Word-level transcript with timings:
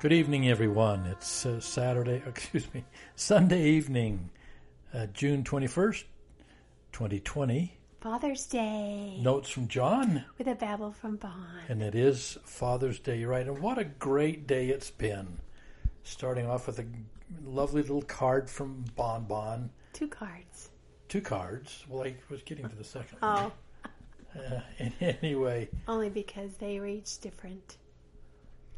Good 0.00 0.12
evening, 0.12 0.48
everyone. 0.48 1.06
It's 1.06 1.44
uh, 1.44 1.58
Saturday, 1.58 2.22
excuse 2.26 2.72
me, 2.72 2.84
Sunday 3.16 3.70
evening, 3.70 4.30
uh, 4.94 5.06
June 5.06 5.42
21st, 5.42 6.04
2020. 6.92 7.76
Father's 8.00 8.46
Day. 8.46 9.18
Notes 9.20 9.50
from 9.50 9.66
John. 9.66 10.24
With 10.38 10.46
a 10.46 10.54
babble 10.54 10.92
from 10.92 11.16
Bon. 11.16 11.48
And 11.68 11.82
it 11.82 11.96
is 11.96 12.38
Father's 12.44 13.00
Day, 13.00 13.24
right. 13.24 13.44
And 13.44 13.58
what 13.58 13.76
a 13.76 13.82
great 13.82 14.46
day 14.46 14.68
it's 14.68 14.92
been. 14.92 15.40
Starting 16.04 16.46
off 16.46 16.68
with 16.68 16.78
a 16.78 16.86
lovely 17.44 17.82
little 17.82 18.02
card 18.02 18.48
from 18.48 18.84
Bon 18.94 19.24
Bon. 19.24 19.68
Two 19.94 20.06
cards. 20.06 20.70
Two 21.08 21.20
cards. 21.20 21.84
Well, 21.88 22.04
I 22.04 22.14
was 22.30 22.42
getting 22.42 22.68
to 22.68 22.76
the 22.76 22.84
second 22.84 23.18
oh. 23.20 23.50
one. 23.82 24.44
Uh, 24.44 24.60
anyway. 25.22 25.68
Only 25.88 26.08
because 26.08 26.52
they 26.58 26.78
were 26.78 26.86
each 26.86 27.18
different. 27.18 27.78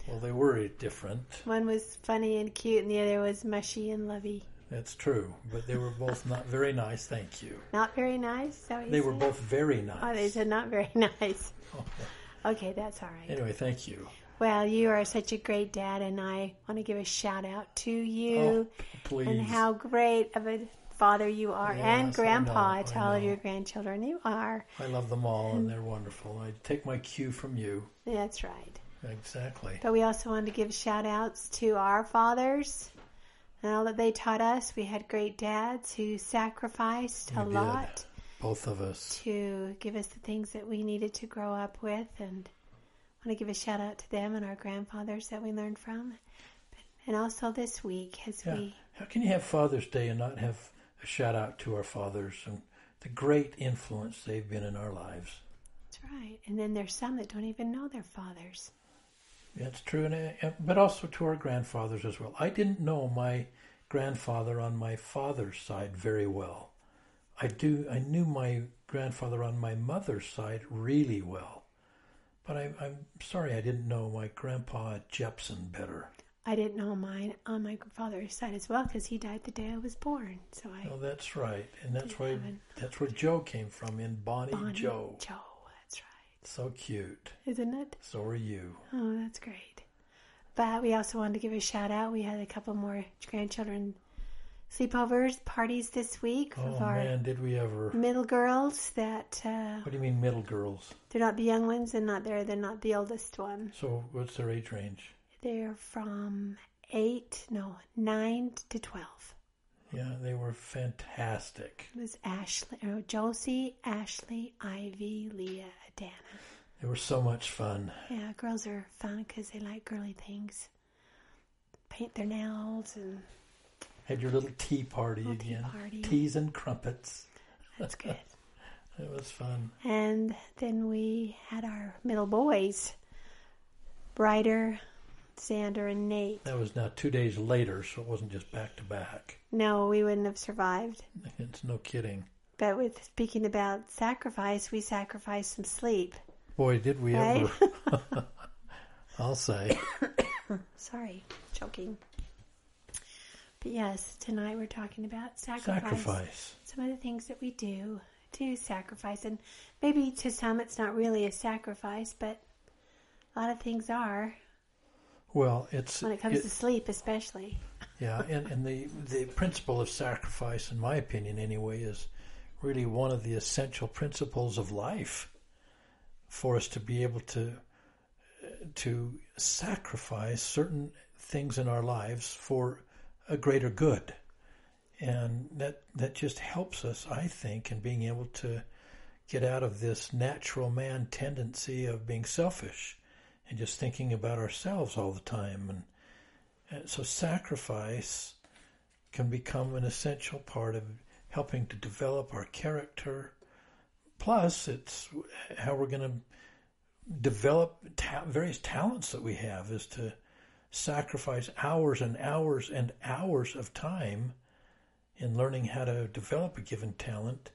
Well, 0.07 0.19
they 0.19 0.33
were 0.33 0.69
different. 0.69 1.43
One 1.45 1.67
was 1.67 1.99
funny 2.03 2.39
and 2.39 2.55
cute, 2.55 2.83
and 2.83 2.91
the 2.91 3.01
other 3.01 3.21
was 3.21 3.45
mushy 3.45 3.91
and 3.91 4.09
lovey. 4.09 4.45
That's 4.71 4.95
true, 4.95 5.35
but 5.53 5.67
they 5.67 5.77
were 5.77 5.91
both 5.91 6.25
not 6.27 6.47
very 6.47 6.73
nice. 6.73 7.07
Thank 7.07 7.43
you. 7.43 7.59
Not 7.73 7.95
very 7.97 8.19
nice. 8.19 8.69
they 8.89 9.01
were 9.01 9.13
both 9.13 9.39
very 9.41 9.83
nice. 9.83 9.99
Oh, 10.01 10.15
they 10.15 10.29
said 10.29 10.47
not 10.47 10.69
very 10.69 10.89
nice. 10.95 11.53
okay, 12.45 12.73
that's 12.73 13.03
all 13.03 13.09
right. 13.09 13.31
Anyway, 13.31 13.53
thank 13.53 13.89
you. 13.89 14.09
Well, 14.39 14.65
you 14.67 14.89
are 14.89 15.05
such 15.05 15.33
a 15.33 15.37
great 15.37 15.73
dad, 15.73 16.01
and 16.01 16.21
I 16.21 16.55
want 16.67 16.79
to 16.79 16.83
give 16.83 16.97
a 16.97 17.05
shout 17.05 17.45
out 17.45 17.75
to 17.77 17.91
you. 17.91 18.39
Oh, 18.39 18.67
please. 19.05 19.29
And 19.29 19.43
how 19.43 19.75
great 19.75 20.35
of 20.35 20.47
a 20.47 20.61
father 20.97 21.29
you 21.29 21.53
are, 21.53 21.75
yes, 21.75 21.85
and 21.85 22.15
grandpa 22.15 22.83
to 22.83 22.99
all 22.99 23.13
of 23.15 23.23
your 23.23 23.37
grandchildren. 23.37 24.03
You 24.03 24.19
are. 24.25 24.65
I 24.79 24.87
love 24.87 25.11
them 25.11 25.27
all, 25.27 25.57
and 25.57 25.67
mm. 25.67 25.69
they're 25.69 25.83
wonderful. 25.83 26.41
I 26.43 26.53
take 26.63 26.87
my 26.87 26.97
cue 26.99 27.33
from 27.33 27.57
you. 27.57 27.87
That's 28.07 28.43
right. 28.43 28.80
Exactly. 29.09 29.79
But 29.83 29.93
we 29.93 30.03
also 30.03 30.31
wanted 30.31 30.47
to 30.47 30.53
give 30.53 30.75
shout 30.75 31.07
outs 31.07 31.49
to 31.51 31.77
our 31.77 32.05
fathers 32.05 32.91
and 33.63 33.75
all 33.75 33.85
that 33.85 33.97
they 33.97 34.13
taught 34.13 34.41
us. 34.41 34.75
We 34.77 34.85
had 34.85 35.09
great 35.09 35.39
dads 35.39 35.95
who 35.95 36.19
sacrificed 36.19 37.33
we 37.35 37.43
a 37.43 37.45
did. 37.45 37.55
lot. 37.55 38.05
Both 38.41 38.67
of 38.67 38.81
us. 38.81 39.21
To 39.25 39.77
give 39.81 39.97
us 39.97 40.07
the 40.07 40.21
things 40.21 40.51
that 40.51 40.67
we 40.67 40.83
needed 40.83 41.15
to 41.15 41.27
grow 41.27 41.53
up 41.53 41.79
with. 41.83 42.09
And 42.19 42.49
I 42.49 43.29
want 43.29 43.39
to 43.39 43.45
give 43.45 43.51
a 43.51 43.55
shout 43.55 43.81
out 43.81 43.99
to 43.99 44.11
them 44.11 44.35
and 44.35 44.45
our 44.45 44.55
grandfathers 44.55 45.29
that 45.29 45.43
we 45.43 45.53
learned 45.53 45.79
from. 45.79 46.15
And 47.07 47.17
also 47.17 47.53
this 47.53 47.83
week 47.83 48.19
as 48.29 48.43
yeah. 48.45 48.55
we. 48.55 48.75
How 48.93 49.07
can 49.07 49.23
you 49.23 49.29
have 49.29 49.43
Father's 49.43 49.87
Day 49.87 50.09
and 50.09 50.19
not 50.19 50.39
have 50.39 50.59
a 51.03 51.07
shout 51.07 51.35
out 51.35 51.59
to 51.61 51.75
our 51.75 51.83
fathers 51.83 52.35
and 52.47 52.61
the 53.01 53.09
great 53.09 53.55
influence 53.57 54.23
they've 54.25 54.49
been 54.49 54.63
in 54.63 54.77
our 54.77 54.93
lives? 54.93 55.31
That's 55.91 56.13
right. 56.13 56.39
And 56.47 56.59
then 56.59 56.75
there's 56.75 56.95
some 56.95 57.17
that 57.17 57.29
don't 57.29 57.45
even 57.45 57.73
know 57.73 57.89
their 57.89 58.03
fathers. 58.03 58.71
That's 59.61 59.83
true, 59.83 60.07
and, 60.07 60.35
uh, 60.43 60.51
but 60.59 60.79
also 60.79 61.07
to 61.07 61.25
our 61.27 61.37
grandfathers 61.37 62.07
as 62.07 62.19
well. 62.19 62.35
I 62.41 62.49
didn't 62.49 62.81
know 62.81 63.09
my 63.09 63.47
grandfather 63.91 64.59
on 64.59 64.77
my 64.77 64.97
father's 64.97 65.59
side 65.59 65.95
very 65.95 66.27
well. 66.27 66.71
I 67.41 67.49
do. 67.49 67.87
I 67.91 67.99
knew 67.99 68.25
my 68.25 68.63
grandfather 68.87 69.45
on 69.45 69.59
my 69.59 69.75
mother's 69.75 70.27
side 70.27 70.63
really 70.71 71.21
well, 71.21 71.65
but 72.47 72.57
I, 72.57 72.73
am 72.81 73.07
sorry 73.23 73.53
I 73.53 73.61
didn't 73.61 73.87
know 73.87 74.09
my 74.09 74.29
grandpa 74.29 74.99
Jepson 75.11 75.69
better. 75.71 76.09
I 76.47 76.55
didn't 76.55 76.77
know 76.77 76.97
mine 76.97 77.35
on 77.45 77.63
my 77.63 77.79
father's 77.95 78.35
side 78.35 78.55
as 78.55 78.69
well 78.69 78.85
because 78.85 79.07
he 79.07 79.19
died 79.19 79.45
the 79.45 79.51
day 79.51 79.71
I 79.73 79.79
was 79.79 79.95
born. 79.95 80.39
So 80.53 80.71
I. 80.71 80.89
Oh, 80.91 80.97
that's 80.97 81.37
right, 81.37 81.69
and 81.83 81.95
that's 81.95 82.19
why 82.19 82.39
that's 82.77 82.99
where 82.99 83.11
Joe 83.11 83.41
came 83.41 83.69
from 83.69 84.01
in 84.01 84.15
Bonnie, 84.25 84.53
Bonnie 84.53 84.73
Joe. 84.73 85.17
Joe. 85.19 85.35
So 86.45 86.73
cute. 86.77 87.33
Isn't 87.47 87.75
it? 87.75 87.97
So 88.01 88.23
are 88.23 88.35
you. 88.35 88.77
Oh, 88.93 89.17
that's 89.19 89.39
great. 89.39 89.83
But 90.55 90.83
we 90.83 90.95
also 90.95 91.19
wanted 91.19 91.35
to 91.35 91.41
give 91.41 91.53
a 91.53 91.61
shout 91.61 91.91
out. 91.91 92.13
We 92.13 92.23
had 92.23 92.41
a 92.41 92.47
couple 92.47 92.75
more 92.75 93.05
grandchildren 93.27 93.95
sleepovers, 94.71 95.45
parties 95.45 95.91
this 95.91 96.23
week. 96.23 96.55
Oh, 96.57 96.79
man, 96.79 97.23
did 97.23 97.43
we 97.43 97.59
ever. 97.59 97.91
Middle 97.93 98.25
girls 98.25 98.91
that. 98.91 99.41
Uh, 99.45 99.81
what 99.83 99.91
do 99.91 99.97
you 99.97 100.03
mean, 100.03 100.21
middle 100.21 100.43
girls? 100.43 100.95
They're 101.11 101.21
not 101.21 101.37
the 101.37 101.43
young 101.43 101.67
ones 101.67 101.95
and 101.95 102.07
not 102.07 102.25
they're, 102.25 102.45
they're 102.45 102.57
not 102.57 102.81
the 102.81 102.95
oldest 102.95 103.39
one. 103.39 103.73
So, 103.79 104.05
what's 104.13 104.37
their 104.37 104.51
age 104.51 104.73
range? 104.73 105.15
They're 105.43 105.75
from 105.75 106.57
8, 106.93 107.47
no, 107.51 107.77
9 107.97 108.53
to 108.69 108.79
12. 108.79 109.35
Yeah, 109.93 110.13
they 110.23 110.35
were 110.35 110.53
fantastic. 110.53 111.89
It 111.97 112.01
was 112.01 112.17
Ashley, 112.25 112.79
oh, 112.87 113.03
Josie, 113.09 113.75
Ashley, 113.85 114.55
Ivy, 114.61 115.31
Leah, 115.35 115.65
Adana. 115.89 116.13
They 116.81 116.89
were 116.89 116.97
so 116.97 117.21
much 117.21 117.51
fun. 117.51 117.93
Yeah, 118.09 118.33
girls 118.37 118.67
are 118.67 118.87
fun 118.99 119.25
because 119.27 119.51
they 119.51 119.59
like 119.61 119.85
girly 119.85 120.15
things. 120.27 120.69
Paint 121.89 122.15
their 122.15 122.27
nails 122.27 122.97
and. 122.97 123.21
Had 124.05 124.23
your 124.23 124.31
little 124.31 124.51
tea 124.59 124.83
party 124.85 125.23
little 125.23 125.35
again. 125.35 125.65
Tea 125.65 125.79
party. 125.79 126.03
Teas 126.03 126.37
and 126.37 126.53
crumpets. 126.55 127.27
That's 127.79 127.95
good. 127.97 128.17
it 128.99 129.11
was 129.11 129.31
fun. 129.31 129.71
And 129.85 130.35
then 130.57 130.89
we 130.89 131.37
had 131.49 131.65
our 131.65 131.95
middle 132.05 132.27
boys, 132.27 132.93
Ryder, 134.17 134.81
Xander, 135.41 135.91
and 135.91 136.09
Nate. 136.09 136.45
That 136.45 136.59
was 136.59 136.77
now 136.77 136.93
two 136.95 137.11
days 137.11 137.39
later, 137.39 137.83
so 137.83 138.03
it 138.03 138.09
wasn't 138.09 138.33
just 138.33 138.51
back 138.53 138.77
to 138.77 138.83
back. 138.85 139.39
No, 139.51 139.89
we 139.89 140.05
wouldn't 140.05 140.27
have 140.27 140.39
survived. 140.39 141.03
It's 141.39 141.65
no 141.65 141.79
kidding. 141.79 142.25
But 142.59 142.77
with 142.77 143.03
speaking 143.03 143.47
about 143.47 143.91
sacrifice, 143.91 144.71
we 144.71 144.81
sacrificed 144.81 145.57
some 145.57 145.65
sleep. 145.65 146.15
Boy, 146.57 146.79
did 146.79 147.01
we 147.01 147.15
right? 147.15 147.49
ever! 147.91 148.27
I'll 149.19 149.35
say. 149.35 149.79
Sorry, 150.77 151.25
choking. 151.55 151.97
But 153.61 153.73
yes, 153.73 154.17
tonight 154.21 154.57
we're 154.57 154.67
talking 154.67 155.05
about 155.05 155.39
sacrifice. 155.39 155.83
Sacrifice. 155.83 156.55
Some 156.65 156.85
of 156.85 156.91
the 156.91 156.97
things 156.97 157.27
that 157.27 157.41
we 157.41 157.53
do 157.53 158.01
to 158.33 158.57
sacrifice, 158.57 159.25
and 159.25 159.39
maybe 159.83 160.11
to 160.13 160.31
some 160.31 160.61
it's 160.61 160.79
not 160.79 160.95
really 160.95 161.27
a 161.27 161.33
sacrifice, 161.33 162.15
but 162.19 162.41
a 163.35 163.41
lot 163.41 163.51
of 163.51 163.61
things 163.61 163.91
are. 163.91 164.35
Well, 165.33 165.69
it's 165.71 166.03
when 166.03 166.13
it 166.13 166.21
comes 166.21 166.39
it, 166.39 166.43
to 166.43 166.51
sleep, 166.51 166.89
especially. 166.89 167.59
Yeah, 168.01 168.23
and, 168.29 168.47
and 168.49 168.67
the 168.67 168.89
the 169.09 169.27
principle 169.27 169.81
of 169.81 169.89
sacrifice, 169.89 170.73
in 170.73 170.79
my 170.79 170.97
opinion, 170.97 171.39
anyway, 171.39 171.83
is 171.83 172.09
really 172.63 172.87
one 172.87 173.13
of 173.13 173.23
the 173.23 173.35
essential 173.35 173.87
principles 173.87 174.59
of 174.59 174.73
life 174.73 175.31
for 176.27 176.57
us 176.57 176.69
to 176.69 176.81
be 176.81 177.03
able 177.03 177.21
to 177.21 177.53
to 178.75 179.19
sacrifice 179.37 180.43
certain 180.43 180.91
things 181.19 181.59
in 181.59 181.69
our 181.69 181.83
lives 181.83 182.35
for 182.35 182.83
a 183.29 183.37
greater 183.37 183.71
good. 183.71 184.15
And 185.01 185.49
that 185.53 185.83
that 185.95 186.15
just 186.15 186.41
helps 186.41 186.85
us, 186.85 187.07
I 187.11 187.23
think, 187.27 187.71
in 187.71 187.81
being 187.81 188.03
able 188.03 188.27
to 188.27 188.63
get 189.29 189.45
out 189.45 189.63
of 189.63 189.79
this 189.79 190.13
natural 190.13 190.71
man 190.71 191.07
tendency 191.11 191.87
of 191.87 192.07
being 192.07 192.25
selfish 192.25 192.99
and 193.51 193.59
just 193.59 193.79
thinking 193.79 194.13
about 194.13 194.39
ourselves 194.39 194.97
all 194.97 195.11
the 195.11 195.21
time 195.21 195.67
and, 195.69 195.83
and 196.71 196.89
so 196.89 197.03
sacrifice 197.03 198.35
can 199.13 199.29
become 199.29 199.75
an 199.75 199.85
essential 199.85 200.39
part 200.39 200.77
of 200.77 200.85
helping 201.29 201.67
to 201.67 201.77
develop 201.77 202.33
our 202.33 202.45
character. 202.47 203.33
Plus, 204.19 204.69
it's 204.69 205.09
how 205.59 205.75
we're 205.75 205.87
going 205.87 206.01
to 206.01 207.15
develop 207.21 207.77
ta- 207.97 208.25
various 208.27 208.59
talents 208.59 209.11
that 209.11 209.23
we 209.23 209.35
have 209.35 209.73
is 209.73 209.87
to 209.87 210.13
sacrifice 210.71 211.51
hours 211.61 212.01
and 212.01 212.17
hours 212.19 212.71
and 212.71 212.93
hours 213.05 213.57
of 213.57 213.75
time 213.75 214.33
in 215.17 215.37
learning 215.37 215.65
how 215.65 215.85
to 215.85 216.07
develop 216.07 216.57
a 216.57 216.61
given 216.61 216.93
talent 216.93 217.51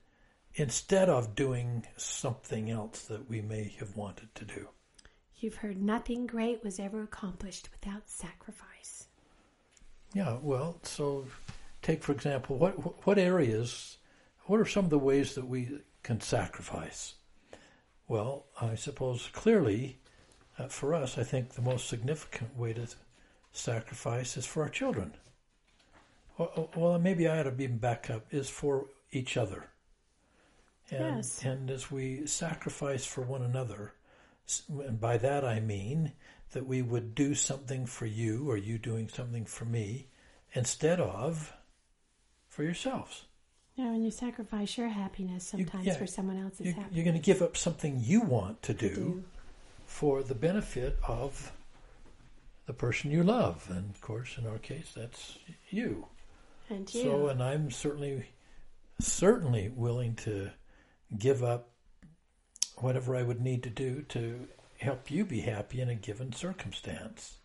instead 0.56 1.07
of 1.07 1.36
doing 1.36 1.86
something 1.95 2.69
else 2.69 3.03
that 3.03 3.30
we 3.30 3.41
may 3.41 3.74
have 3.80 3.95
wanted 3.95 4.33
to 4.36 4.44
do. 4.44 4.68
You've 5.38 5.56
heard 5.56 5.82
nothing 5.82 6.28
great 6.28 6.64
was 6.64 6.80
ever 6.80 7.04
accomplished 7.04 7.70
without 7.72 8.10
sacrifice. 8.10 9.08
Yeah, 10.14 10.38
well, 10.42 10.80
so 10.84 11.26
take 11.82 12.04
for 12.04 12.14
example, 12.14 12.58
what 12.58 13.06
what 13.06 13.18
areas, 13.18 13.98
what 14.46 14.60
are 14.60 14.66
some 14.66 14.86
of 14.86 14.92
the 14.92 15.00
ways 15.00 15.36
that 15.36 15.48
we 15.48 15.80
can 16.04 16.22
sacrifice? 16.22 17.16
Well, 18.08 18.46
I 18.62 18.76
suppose 18.76 19.30
clearly, 19.34 20.00
uh, 20.58 20.68
for 20.68 20.94
us, 20.94 21.18
I 21.18 21.24
think 21.24 21.50
the 21.50 21.62
most 21.62 21.90
significant 21.90 22.58
way 22.58 22.74
to 22.74 22.88
sacrifice 23.52 24.38
is 24.38 24.46
for 24.46 24.64
our 24.64 24.70
children. 24.70 25.14
Well, 26.38 26.70
well 26.76 27.00
maybe 27.00 27.28
I 27.28 27.40
ought 27.40 27.44
to 27.44 27.54
even 27.64 27.78
back 27.78 28.10
up. 28.10 28.26
Is 28.32 28.50
for 28.50 28.88
each 29.12 29.36
other. 29.38 29.70
And, 30.92 31.18
yes. 31.18 31.44
and 31.44 31.72
as 31.72 31.92
we 31.92 32.28
sacrifice 32.28 33.06
for 33.06 33.22
one 33.22 33.42
another, 33.42 33.94
and 34.69 35.00
by 35.00 35.18
that 35.18 35.44
I 35.44 35.59
mean 35.59 36.13
that 36.51 36.65
we 36.65 36.81
would 36.81 37.15
do 37.15 37.36
something 37.36 37.86
for 37.86 38.06
you 38.06 38.50
or 38.50 38.57
you 38.57 38.77
doing 38.77 39.09
something 39.09 39.45
for 39.45 39.65
me 39.65 40.07
instead 40.53 41.00
of 41.00 41.53
for 42.47 42.63
yourselves. 42.63 43.25
Yeah, 43.75 43.88
and 43.88 44.06
you 44.06 44.12
sacrifice 44.12 44.77
your 44.77 44.88
happiness 44.88 45.47
sometimes 45.47 45.86
you, 45.86 45.92
yeah, 45.92 45.97
for 45.97 46.07
someone 46.07 46.42
else's 46.42 46.68
you, 46.68 46.74
happiness. 46.74 46.95
You're 46.95 47.03
going 47.03 47.21
to 47.21 47.21
give 47.21 47.42
up 47.42 47.57
something 47.57 48.00
you 48.01 48.21
want 48.21 48.62
to 48.63 48.74
do, 48.74 48.95
do. 48.95 49.24
for 49.86 50.24
the 50.24 50.36
benefit 50.36 50.98
of 51.06 51.51
the 52.68 52.74
person 52.74 53.12
you 53.12 53.24
love. 53.24 53.68
And 53.69 53.89
of 53.89 54.00
course, 54.00 54.38
in 54.38 54.48
our 54.48 54.59
case, 54.59 54.94
that's 54.95 55.38
you. 55.69 56.07
And 56.69 56.91
you. 56.94 57.03
So, 57.03 57.27
and 57.27 57.44
I'm 57.44 57.69
certainly, 57.69 58.27
certainly 59.00 59.68
willing 59.68 60.15
to 60.15 60.51
give 61.18 61.44
up 61.44 61.69
whatever 62.77 63.16
I 63.16 63.24
would 63.24 63.42
need 63.42 63.63
to 63.63 63.69
do 63.69 64.04
to 64.10 64.48
help 64.77 65.10
you 65.10 65.25
be 65.25 65.42
happy 65.42 65.81
in 65.81 65.89
a 65.89 65.95
given 65.95 66.33
circumstance. 66.33 67.38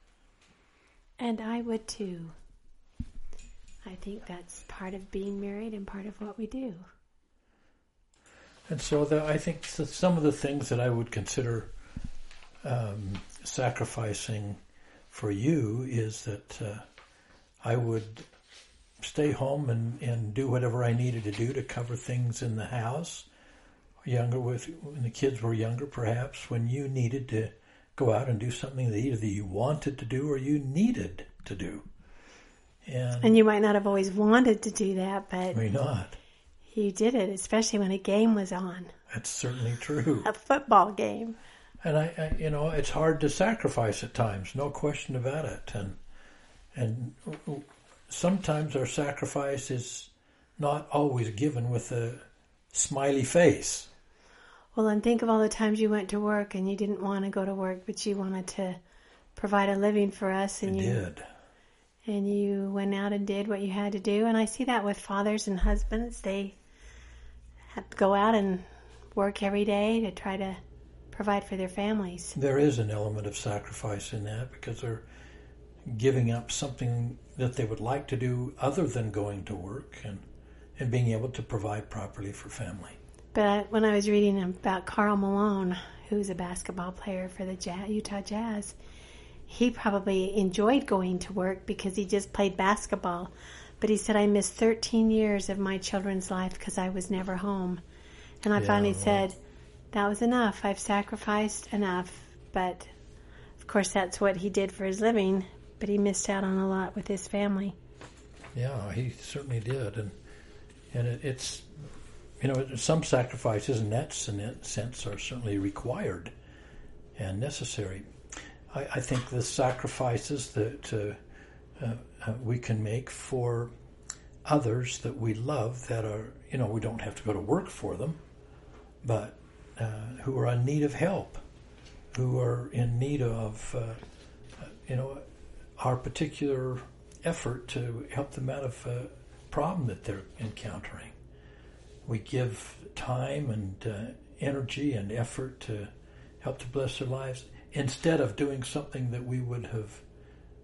And 1.19 1.41
I 1.41 1.61
would 1.61 1.87
too. 1.87 2.31
I 3.87 3.94
think 3.97 4.27
that's 4.27 4.65
part 4.69 4.94
of 4.94 5.11
being 5.11 5.41
married 5.41 5.73
and 5.73 5.87
part 5.87 6.06
of 6.06 6.21
what 6.21 6.38
we 6.38 6.47
do. 6.47 6.75
And 8.69 8.81
so 8.81 9.05
the, 9.05 9.25
I 9.25 9.37
think 9.37 9.65
some 9.65 10.17
of 10.17 10.23
the 10.23 10.32
things 10.32 10.69
that 10.69 10.81
I 10.81 10.91
would 10.91 11.11
consider 11.11 11.71
um, 12.65 13.12
sacrificing 13.43 14.56
for 15.09 15.31
you 15.31 15.85
is 15.88 16.25
that 16.25 16.62
uh, 16.62 16.79
I 17.65 17.77
would 17.77 18.23
stay 19.03 19.32
home 19.32 19.71
and, 19.71 20.00
and 20.03 20.35
do 20.35 20.49
whatever 20.49 20.85
I 20.85 20.93
needed 20.93 21.25
to 21.25 21.32
do 21.32 21.53
to 21.53 21.62
cover 21.62 21.97
things 21.97 22.43
in 22.43 22.56
the 22.56 22.67
house. 22.67 23.25
Younger 24.05 24.41
with 24.41 24.67
when 24.82 25.02
the 25.02 25.11
kids 25.11 25.43
were 25.43 25.52
younger, 25.52 25.87
perhaps 25.87 26.50
when 26.50 26.69
you 26.69 26.88
needed 26.88 27.29
to 27.31 27.50
go 27.97 28.12
out 28.12 28.29
and 28.29 28.38
do 28.38 28.50
something 28.50 28.91
that 28.91 28.99
either 28.99 29.26
you 29.26 29.44
wanted 29.44 29.99
to 29.99 30.05
do 30.05 30.31
or 30.31 30.37
you 30.37 30.58
needed 30.58 31.26
to 31.44 31.55
do. 31.55 31.82
And, 32.87 33.25
and 33.25 33.37
you 33.37 33.44
might 33.44 33.61
not 33.61 33.75
have 33.75 33.87
always 33.87 34.11
wanted 34.11 34.62
to 34.62 34.70
do 34.70 34.94
that, 34.94 35.29
but 35.29 35.56
may 35.56 35.69
not. 35.69 36.17
You 36.73 36.93
did 36.93 37.14
it, 37.14 37.29
especially 37.31 37.79
when 37.79 37.91
a 37.91 37.99
game 37.99 38.35
was 38.35 38.52
on. 38.52 38.87
That's 39.12 39.29
certainly 39.29 39.76
true. 39.81 40.23
a 40.26 40.32
football 40.32 40.93
game. 40.93 41.37
And 41.85 41.99
I, 41.99 42.12
I, 42.17 42.37
you 42.38 42.50
know, 42.50 42.70
it's 42.70 42.91
hard 42.91 43.20
to 43.20 43.29
sacrifice 43.29 44.03
at 44.03 44.14
times, 44.14 44.55
no 44.55 44.70
question 44.70 45.17
about 45.17 45.44
it. 45.44 45.73
And 45.75 45.96
and 46.76 47.14
sometimes 48.08 48.76
our 48.76 48.87
sacrifice 48.87 49.70
is 49.70 50.11
not 50.58 50.88
always 50.91 51.31
given 51.31 51.70
with 51.70 51.91
a 51.93 52.14
smiley 52.73 53.25
face. 53.25 53.88
Well, 54.76 54.88
and 54.88 55.02
think 55.02 55.22
of 55.22 55.28
all 55.28 55.40
the 55.40 55.49
times 55.49 55.81
you 55.81 55.90
went 55.90 56.11
to 56.11 56.20
work 56.20 56.55
and 56.55 56.70
you 56.70 56.76
didn't 56.76 57.02
want 57.02 57.25
to 57.25 57.31
go 57.31 57.44
to 57.44 57.55
work, 57.55 57.87
but 57.87 58.06
you 58.06 58.17
wanted 58.17 58.46
to 58.49 58.76
provide 59.34 59.69
a 59.69 59.76
living 59.76 60.11
for 60.11 60.31
us, 60.31 60.62
and 60.62 60.78
I 60.78 60.82
you 60.82 60.93
did. 60.93 61.22
And 62.06 62.28
you 62.32 62.70
went 62.70 62.94
out 62.94 63.12
and 63.12 63.26
did 63.26 63.49
what 63.49 63.61
you 63.61 63.70
had 63.70 63.93
to 63.93 64.00
do, 64.00 64.26
and 64.26 64.37
I 64.37 64.44
see 64.44 64.64
that 64.64 64.84
with 64.84 64.99
fathers 64.99 65.49
and 65.49 65.58
husbands. 65.58 66.20
They 66.20 66.55
have 67.75 67.88
to 67.90 67.96
go 67.96 68.14
out 68.14 68.34
and 68.34 68.62
work 69.14 69.43
every 69.43 69.64
day 69.64 70.00
to 70.02 70.11
try 70.11 70.37
to 70.37 70.56
provide 71.11 71.44
for 71.44 71.56
their 71.56 71.69
families. 71.69 72.34
There 72.37 72.58
is 72.58 72.78
an 72.78 72.90
element 72.90 73.26
of 73.26 73.37
sacrifice 73.37 74.12
in 74.12 74.25
that 74.25 74.52
because 74.52 74.81
they're 74.81 75.02
giving 75.99 76.31
up 76.31 76.50
something 76.50 77.19
that 77.37 77.56
they 77.56 77.64
would 77.64 77.81
like 77.81 78.06
to 78.08 78.17
do 78.17 78.55
other 78.61 78.87
than 78.87 79.11
going 79.11 79.44
to 79.44 79.55
work 79.55 79.99
and, 80.05 80.19
and 80.78 80.90
being 80.90 81.08
able 81.08 81.28
to 81.31 81.43
provide 81.43 81.90
properly 81.90 82.32
for 82.32 82.49
family. 82.49 82.93
But 83.32 83.71
when 83.71 83.85
I 83.85 83.94
was 83.94 84.09
reading 84.09 84.43
about 84.43 84.87
Karl 84.87 85.17
Malone, 85.17 85.77
who's 86.09 86.31
a 86.31 86.35
basketball 86.35 86.93
player 86.93 87.29
for 87.29 87.44
the 87.44 87.56
Utah 87.88 88.23
Jazz, 88.23 88.75
he 89.47 89.71
probably 89.71 90.37
enjoyed 90.37 90.87
going 90.87 91.21
to 91.21 91.32
work 91.32 91.67
because 91.67 91.97
he 91.97 92.05
just 92.05 92.32
played 92.32 92.56
basketball. 92.56 93.32
But 93.79 93.91
he 93.91 93.97
said, 93.97 94.17
I 94.17 94.27
missed 94.27 94.55
13 94.55 95.11
years 95.11 95.49
of 95.49 95.59
my 95.59 95.79
children's 95.79 96.31
life 96.31 96.55
because 96.55 96.77
I 96.77 96.88
was 96.88 97.11
never 97.11 97.37
home. 97.37 97.81
And 98.44 98.53
I 98.53 98.61
yeah, 98.61 98.67
finally 98.67 98.93
well, 98.93 99.00
said, 99.00 99.35
that 99.93 100.09
was 100.09 100.23
enough. 100.23 100.65
I've 100.65 100.79
sacrificed 100.79 101.73
enough. 101.73 102.12
But 102.53 102.87
of 103.59 103.67
course, 103.67 103.91
that's 103.91 104.21
what 104.21 104.37
he 104.37 104.50
did 104.50 104.73
for 104.73 104.85
his 104.85 105.00
living. 105.00 105.44
But 105.79 105.88
he 105.88 105.99
missed 105.99 106.29
out 106.29 106.44
on 106.44 106.59
a 106.59 106.69
lot 106.69 106.94
with 106.94 107.06
his 107.06 107.27
family. 107.27 107.75
Yeah, 108.55 108.93
he 108.93 109.11
certainly 109.11 109.61
did. 109.61 109.97
And 109.97 110.11
and 110.93 111.06
it, 111.06 111.25
it's 111.25 111.62
you 112.43 112.49
know, 112.49 112.75
some 112.77 113.03
sacrifices 113.03 113.81
in 113.81 113.91
that 113.91 114.15
sense 114.15 115.07
are 115.07 115.19
certainly 115.19 115.59
required 115.59 116.31
and 117.19 117.39
necessary. 117.39 118.03
I, 118.75 118.81
I 118.95 119.01
think 119.01 119.29
the 119.29 119.43
sacrifices 119.43 120.51
that 120.53 120.93
uh, 120.93 121.85
uh, 121.85 121.95
uh, 122.27 122.33
we 122.43 122.59
can 122.59 122.83
make 122.83 123.11
for 123.11 123.71
others 124.47 124.99
that 124.99 125.19
we 125.19 125.35
love 125.35 125.87
that 125.89 126.05
are, 126.05 126.33
you 126.51 126.59
know, 126.59 126.67
we 126.67 126.81
don't 126.81 127.01
have 127.01 127.15
to 127.17 127.23
go 127.23 127.33
to 127.35 127.41
work 127.41 127.69
for 127.69 127.95
them, 127.97 128.17
but 129.05 129.37
uh, 129.79 129.85
who 130.23 130.39
are 130.39 130.47
in 130.47 130.65
need 130.65 130.83
of 130.83 130.95
help, 130.95 131.37
who 132.17 132.39
are 132.39 132.71
in 132.73 132.99
need 132.99 133.21
of, 133.21 133.75
uh, 133.79 134.65
you 134.89 134.97
know, 134.97 135.19
our 135.81 135.97
particular 135.97 136.79
effort 137.25 137.69
to 137.69 138.07
help 138.11 138.31
them 138.33 138.49
out 138.49 138.65
of 138.65 138.87
a 138.87 139.07
problem 139.51 139.87
that 139.89 140.05
they're 140.05 140.23
encountering 140.39 141.13
we 142.06 142.19
give 142.19 142.76
time 142.94 143.50
and 143.50 143.87
uh, 143.87 144.12
energy 144.41 144.93
and 144.93 145.12
effort 145.12 145.61
to 145.61 145.88
help 146.41 146.58
to 146.58 146.67
bless 146.67 146.99
their 146.99 147.08
lives 147.08 147.44
instead 147.73 148.20
of 148.20 148.37
doing 148.37 148.62
something 148.62 149.11
that 149.11 149.25
we 149.25 149.41
would 149.41 149.67
have 149.67 150.00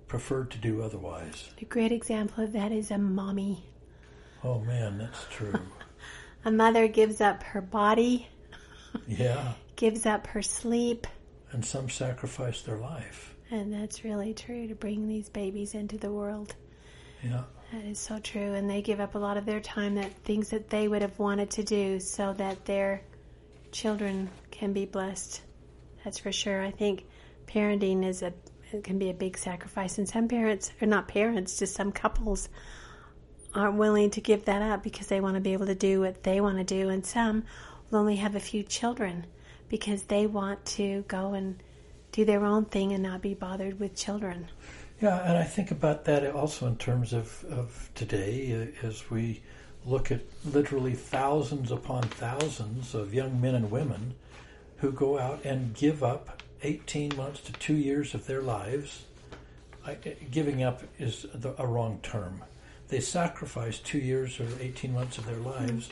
preferred 0.09 0.51
to 0.51 0.59
do 0.59 0.83
otherwise. 0.83 1.51
A 1.61 1.65
great 1.65 1.93
example 1.93 2.45
of 2.45 2.53
that 2.53 2.73
is 2.73 2.91
a 2.91 2.99
mommy. 2.99 3.65
Oh 4.43 4.61
man, 4.61 4.99
that's 4.99 5.27
true. 5.31 5.59
a 6.45 6.51
mother 6.51 6.89
gives 6.89 7.21
up 7.21 7.43
her 7.43 7.61
body. 7.61 8.29
Yeah. 9.07 9.53
gives 9.77 10.07
up 10.07 10.27
her 10.29 10.43
sleep. 10.43 11.07
And 11.53 11.65
some 11.65 11.89
sacrifice 11.89 12.63
their 12.63 12.79
life. 12.79 13.35
And 13.51 13.73
that's 13.73 14.05
really 14.05 14.35
true 14.35 14.67
to 14.69 14.75
bring 14.75 15.09
these 15.09 15.29
babies 15.29 15.75
into 15.75 15.97
the 15.97 16.11
world. 16.11 16.55
Yeah. 17.23 17.45
That 17.73 17.85
is 17.85 17.99
so 17.99 18.19
true. 18.19 18.55
And 18.55 18.71
they 18.71 18.83
give 18.83 19.01
up 19.01 19.15
a 19.15 19.19
lot 19.19 19.37
of 19.37 19.45
their 19.45 19.61
time 19.61 19.97
that 19.97 20.13
things 20.25 20.51
that 20.51 20.71
they 20.71 20.89
would 20.89 21.03
have 21.03 21.19
wanted 21.19 21.51
to 21.51 21.65
do 21.65 21.99
so 22.01 22.33
that 22.35 22.65
their 22.65 23.03
children 23.73 24.31
can 24.51 24.73
be 24.73 24.87
blessed. 24.87 25.43
That's 26.05 26.19
for 26.19 26.33
sure. 26.33 26.63
I 26.63 26.71
think 26.71 27.05
parenting 27.47 28.05
is 28.05 28.23
a 28.23 28.33
can 28.83 28.99
be 28.99 29.11
a 29.11 29.15
big 29.15 29.39
sacrifice 29.39 29.99
and 29.99 30.09
some 30.09 30.29
parents 30.29 30.73
or 30.81 30.87
not 30.87 31.09
parents, 31.09 31.59
just 31.59 31.75
some 31.75 31.93
couples 31.93 32.49
aren't 33.55 33.77
willing 33.77 34.11
to 34.11 34.21
give 34.21 34.45
that 34.45 34.61
up 34.61 34.83
because 34.83 35.07
they 35.07 35.21
want 35.21 35.35
to 35.35 35.41
be 35.41 35.53
able 35.53 35.67
to 35.67 35.75
do 35.75 36.01
what 36.01 36.23
they 36.23 36.41
want 36.41 36.59
to 36.59 36.65
do 36.65 36.89
and 36.89 37.07
some 37.07 37.45
will 37.91 38.01
only 38.01 38.17
have 38.17 38.35
a 38.35 38.41
few 38.41 38.63
children 38.63 39.25
because 39.69 40.03
they 40.05 40.27
want 40.27 40.65
to 40.67 41.05
go 41.09 41.33
and 41.33 41.63
do 42.13 42.25
their 42.25 42.45
own 42.45 42.65
thing 42.65 42.93
and 42.93 43.03
not 43.03 43.23
be 43.23 43.35
bothered 43.35 43.79
with 43.79 43.95
children. 43.95 44.49
Yeah, 44.99 45.29
and 45.29 45.37
I 45.37 45.45
think 45.45 45.71
about 45.71 46.07
that 46.07 46.27
also 46.35 46.67
in 46.67 46.77
terms 46.77 47.13
of, 47.13 47.45
of 47.51 47.91
today 47.95 48.73
uh, 48.83 48.87
as 48.87 49.11
we 49.11 49.43
look 49.85 50.11
at 50.11 50.23
literally 50.43 50.95
thousands 50.95 51.71
upon 51.71 52.05
thousands 52.05 52.95
of 52.95 53.13
young 53.13 53.39
men 53.39 53.55
and 53.55 53.71
women 53.71 54.15
who 54.79 54.91
go 54.91 55.19
out 55.19 55.45
and 55.45 55.75
give 55.75 56.03
up 56.03 56.43
18 56.63 57.15
months 57.15 57.41
to 57.41 57.53
two 57.53 57.75
years 57.75 58.15
of 58.15 58.27
their 58.27 58.41
lives. 58.41 59.05
I, 59.85 59.93
uh, 59.93 59.97
giving 60.31 60.63
up 60.63 60.83
is 60.99 61.27
the, 61.35 61.55
a 61.59 61.67
wrong 61.67 62.01
term. 62.03 62.43
They 62.89 63.01
sacrifice 63.01 63.79
two 63.79 63.99
years 63.99 64.41
or 64.41 64.49
18 64.59 64.95
months 64.95 65.19
of 65.19 65.27
their 65.27 65.37
lives 65.37 65.91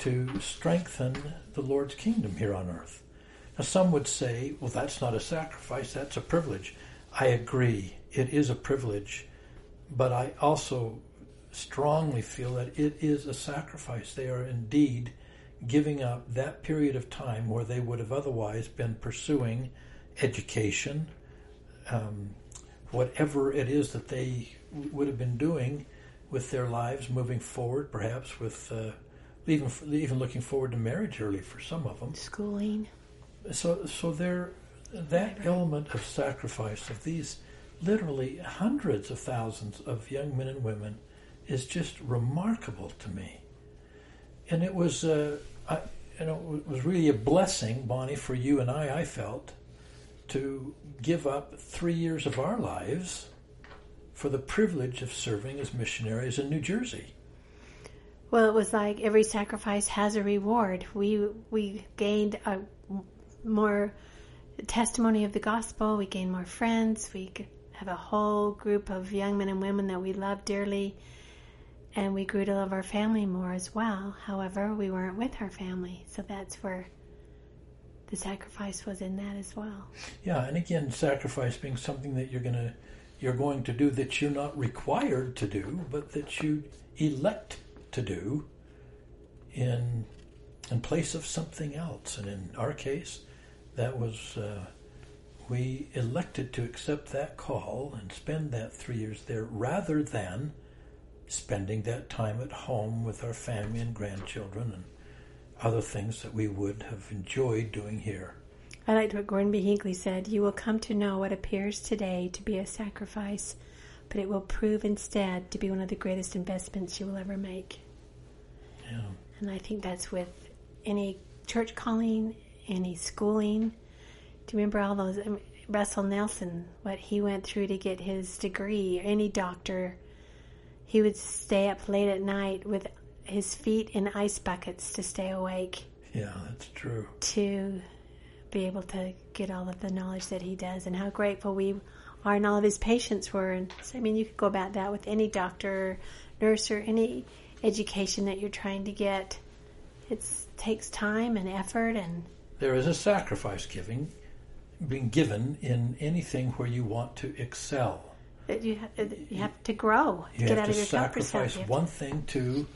to 0.00 0.38
strengthen 0.40 1.16
the 1.54 1.62
Lord's 1.62 1.94
kingdom 1.94 2.36
here 2.36 2.52
on 2.52 2.68
earth. 2.68 3.02
Now, 3.58 3.64
some 3.64 3.90
would 3.92 4.06
say, 4.06 4.52
well, 4.60 4.68
that's 4.68 5.00
not 5.00 5.14
a 5.14 5.20
sacrifice, 5.20 5.94
that's 5.94 6.18
a 6.18 6.20
privilege. 6.20 6.74
I 7.18 7.28
agree 7.28 7.94
it 8.14 8.30
is 8.30 8.50
a 8.50 8.54
privilege, 8.54 9.26
but 9.90 10.12
I 10.12 10.32
also 10.40 11.00
strongly 11.50 12.22
feel 12.22 12.54
that 12.54 12.78
it 12.78 12.96
is 13.00 13.26
a 13.26 13.34
sacrifice. 13.34 14.14
They 14.14 14.28
are 14.28 14.44
indeed 14.44 15.12
giving 15.66 16.02
up 16.02 16.32
that 16.34 16.62
period 16.62 16.96
of 16.96 17.10
time 17.10 17.48
where 17.48 17.64
they 17.64 17.80
would 17.80 17.98
have 17.98 18.12
otherwise 18.12 18.68
been 18.68 18.94
pursuing 18.96 19.70
education, 20.20 21.08
um, 21.90 22.30
whatever 22.90 23.52
it 23.52 23.68
is 23.68 23.92
that 23.92 24.08
they 24.08 24.56
would 24.72 25.06
have 25.06 25.18
been 25.18 25.36
doing 25.36 25.86
with 26.30 26.50
their 26.50 26.68
lives 26.68 27.08
moving 27.08 27.40
forward, 27.40 27.90
perhaps 27.90 28.40
with 28.40 28.70
uh, 28.72 28.90
even 29.46 29.70
even 29.92 30.18
looking 30.18 30.40
forward 30.40 30.72
to 30.72 30.76
marriage 30.76 31.20
early 31.20 31.40
for 31.40 31.60
some 31.60 31.86
of 31.86 32.00
them. 32.00 32.14
Schooling. 32.14 32.88
So 33.52 33.86
so 33.86 34.12
there 34.12 34.52
that 34.92 35.38
element 35.44 35.94
of 35.94 36.04
sacrifice 36.04 36.90
of 36.90 37.02
these 37.04 37.38
literally 37.82 38.38
hundreds 38.38 39.10
of 39.10 39.18
thousands 39.18 39.80
of 39.80 40.10
young 40.10 40.36
men 40.36 40.48
and 40.48 40.62
women 40.62 40.98
is 41.46 41.66
just 41.66 42.00
remarkable 42.00 42.90
to 42.98 43.10
me. 43.10 43.40
And 44.50 44.62
it 44.62 44.74
was, 44.74 45.04
uh, 45.04 45.38
I, 45.68 45.80
you 46.18 46.26
know, 46.26 46.56
it 46.56 46.68
was 46.68 46.84
really 46.84 47.08
a 47.08 47.14
blessing, 47.14 47.86
Bonnie, 47.86 48.16
for 48.16 48.34
you 48.34 48.60
and 48.60 48.70
I. 48.70 49.00
I 49.00 49.04
felt 49.04 49.52
to 50.28 50.74
give 51.02 51.26
up 51.26 51.58
three 51.58 51.94
years 51.94 52.26
of 52.26 52.38
our 52.38 52.58
lives 52.58 53.28
for 54.14 54.28
the 54.28 54.38
privilege 54.38 55.02
of 55.02 55.12
serving 55.12 55.60
as 55.60 55.74
missionaries 55.74 56.38
in 56.38 56.48
New 56.48 56.60
Jersey. 56.60 57.14
Well, 58.30 58.48
it 58.48 58.54
was 58.54 58.72
like 58.72 59.00
every 59.00 59.22
sacrifice 59.22 59.86
has 59.88 60.16
a 60.16 60.22
reward. 60.22 60.86
We 60.94 61.28
we 61.50 61.86
gained 61.96 62.38
a 62.46 62.60
more 63.44 63.92
testimony 64.66 65.24
of 65.24 65.32
the 65.32 65.40
gospel. 65.40 65.96
We 65.96 66.06
gained 66.06 66.32
more 66.32 66.44
friends. 66.44 67.10
We 67.12 67.32
have 67.84 67.92
a 67.92 68.00
whole 68.00 68.52
group 68.52 68.88
of 68.88 69.12
young 69.12 69.36
men 69.36 69.50
and 69.50 69.60
women 69.60 69.86
that 69.88 70.00
we 70.00 70.14
love 70.14 70.42
dearly, 70.46 70.96
and 71.94 72.14
we 72.14 72.24
grew 72.24 72.44
to 72.44 72.54
love 72.54 72.72
our 72.72 72.82
family 72.82 73.26
more 73.26 73.52
as 73.52 73.74
well. 73.74 74.16
However, 74.24 74.74
we 74.74 74.90
weren't 74.90 75.18
with 75.18 75.36
our 75.40 75.50
family, 75.50 76.04
so 76.08 76.22
that's 76.26 76.56
where 76.62 76.86
the 78.06 78.16
sacrifice 78.16 78.86
was 78.86 79.02
in 79.02 79.16
that 79.16 79.36
as 79.36 79.54
well. 79.54 79.88
Yeah, 80.24 80.46
and 80.46 80.56
again, 80.56 80.90
sacrifice 80.90 81.58
being 81.58 81.76
something 81.76 82.14
that 82.14 82.30
you're 82.30 82.40
gonna 82.40 82.74
you're 83.20 83.34
going 83.34 83.62
to 83.64 83.72
do 83.72 83.90
that 83.90 84.20
you're 84.20 84.30
not 84.30 84.56
required 84.58 85.36
to 85.36 85.46
do, 85.46 85.84
but 85.90 86.12
that 86.12 86.42
you 86.42 86.64
elect 86.96 87.58
to 87.92 88.00
do 88.00 88.46
in 89.52 90.06
in 90.70 90.80
place 90.80 91.14
of 91.14 91.26
something 91.26 91.74
else. 91.74 92.16
And 92.16 92.28
in 92.28 92.50
our 92.56 92.72
case, 92.72 93.20
that 93.76 93.98
was 93.98 94.38
uh, 94.38 94.64
we 95.48 95.88
elected 95.94 96.52
to 96.52 96.64
accept 96.64 97.12
that 97.12 97.36
call 97.36 97.96
and 98.00 98.12
spend 98.12 98.50
that 98.52 98.72
three 98.72 98.96
years 98.96 99.22
there 99.22 99.44
rather 99.44 100.02
than 100.02 100.52
spending 101.26 101.82
that 101.82 102.08
time 102.10 102.40
at 102.40 102.52
home 102.52 103.04
with 103.04 103.24
our 103.24 103.34
family 103.34 103.80
and 103.80 103.94
grandchildren 103.94 104.72
and 104.72 104.84
other 105.60 105.80
things 105.80 106.22
that 106.22 106.34
we 106.34 106.48
would 106.48 106.82
have 106.84 107.06
enjoyed 107.10 107.72
doing 107.72 107.98
here. 107.98 108.34
I 108.86 108.94
liked 108.94 109.14
what 109.14 109.26
Gordon 109.26 109.50
B. 109.50 109.62
Hinckley 109.62 109.94
said 109.94 110.28
You 110.28 110.42
will 110.42 110.52
come 110.52 110.78
to 110.80 110.94
know 110.94 111.18
what 111.18 111.32
appears 111.32 111.80
today 111.80 112.30
to 112.34 112.42
be 112.42 112.58
a 112.58 112.66
sacrifice, 112.66 113.56
but 114.08 114.18
it 114.18 114.28
will 114.28 114.42
prove 114.42 114.84
instead 114.84 115.50
to 115.50 115.58
be 115.58 115.70
one 115.70 115.80
of 115.80 115.88
the 115.88 115.96
greatest 115.96 116.36
investments 116.36 117.00
you 117.00 117.06
will 117.06 117.16
ever 117.16 117.36
make. 117.36 117.80
Yeah. 118.90 119.00
And 119.40 119.50
I 119.50 119.58
think 119.58 119.82
that's 119.82 120.12
with 120.12 120.28
any 120.84 121.18
church 121.46 121.74
calling, 121.74 122.36
any 122.68 122.94
schooling. 122.94 123.72
Do 124.46 124.56
you 124.56 124.58
remember 124.58 124.80
all 124.80 124.94
those? 124.94 125.18
um, 125.26 125.38
Russell 125.68 126.02
Nelson, 126.02 126.66
what 126.82 126.98
he 126.98 127.20
went 127.22 127.44
through 127.44 127.68
to 127.68 127.78
get 127.78 127.98
his 128.00 128.36
degree, 128.36 129.00
any 129.02 129.28
doctor, 129.30 129.96
he 130.84 131.00
would 131.00 131.16
stay 131.16 131.68
up 131.70 131.88
late 131.88 132.08
at 132.10 132.20
night 132.20 132.66
with 132.66 132.86
his 133.24 133.54
feet 133.54 133.90
in 133.90 134.08
ice 134.08 134.38
buckets 134.38 134.92
to 134.92 135.02
stay 135.02 135.30
awake 135.30 135.84
Yeah, 136.12 136.32
that's 136.48 136.68
true. 136.74 137.08
to 137.20 137.80
be 138.50 138.66
able 138.66 138.82
to 138.82 139.14
get 139.32 139.50
all 139.50 139.68
of 139.68 139.80
the 139.80 139.90
knowledge 139.90 140.26
that 140.26 140.42
he 140.42 140.54
does 140.54 140.86
and 140.86 140.94
how 140.94 141.08
grateful 141.08 141.54
we 141.54 141.74
are 142.26 142.34
and 142.34 142.46
all 142.46 142.58
of 142.58 142.64
his 142.64 142.76
patients 142.78 143.32
were. 143.32 143.52
And 143.52 143.72
so, 143.82 143.96
I 143.96 144.00
mean, 144.02 144.14
you 144.16 144.26
could 144.26 144.36
go 144.36 144.46
about 144.46 144.74
that 144.74 144.92
with 144.92 145.08
any 145.08 145.28
doctor, 145.28 145.98
nurse, 146.42 146.70
or 146.70 146.78
any 146.80 147.24
education 147.62 148.26
that 148.26 148.38
you're 148.38 148.50
trying 148.50 148.84
to 148.84 148.92
get. 148.92 149.38
It 150.10 150.22
takes 150.58 150.90
time 150.90 151.38
and 151.38 151.48
effort 151.48 151.96
and 151.96 152.22
There 152.58 152.74
is 152.74 152.86
a 152.86 152.92
sacrifice 152.94 153.64
giving 153.64 154.12
being 154.84 155.08
given 155.08 155.58
in 155.62 155.96
anything 156.00 156.50
where 156.52 156.68
you 156.68 156.84
want 156.84 157.16
to 157.16 157.34
excel. 157.40 158.14
that 158.46 158.62
you 158.62 158.76
have, 158.76 159.12
you 159.30 159.38
have 159.38 159.62
to 159.64 159.72
grow, 159.72 160.26
You 160.34 160.46
get 160.46 160.50
have 160.50 160.58
out 160.58 160.64
to 160.66 160.70
of 160.72 160.76
your 160.76 160.86
comfort 160.86 161.22
zone. 161.22 161.30
sacrifice 161.30 161.54
You 161.54 161.60
have 161.62 161.70
one 161.70 161.86
thing 161.86 162.22
to 162.28 162.66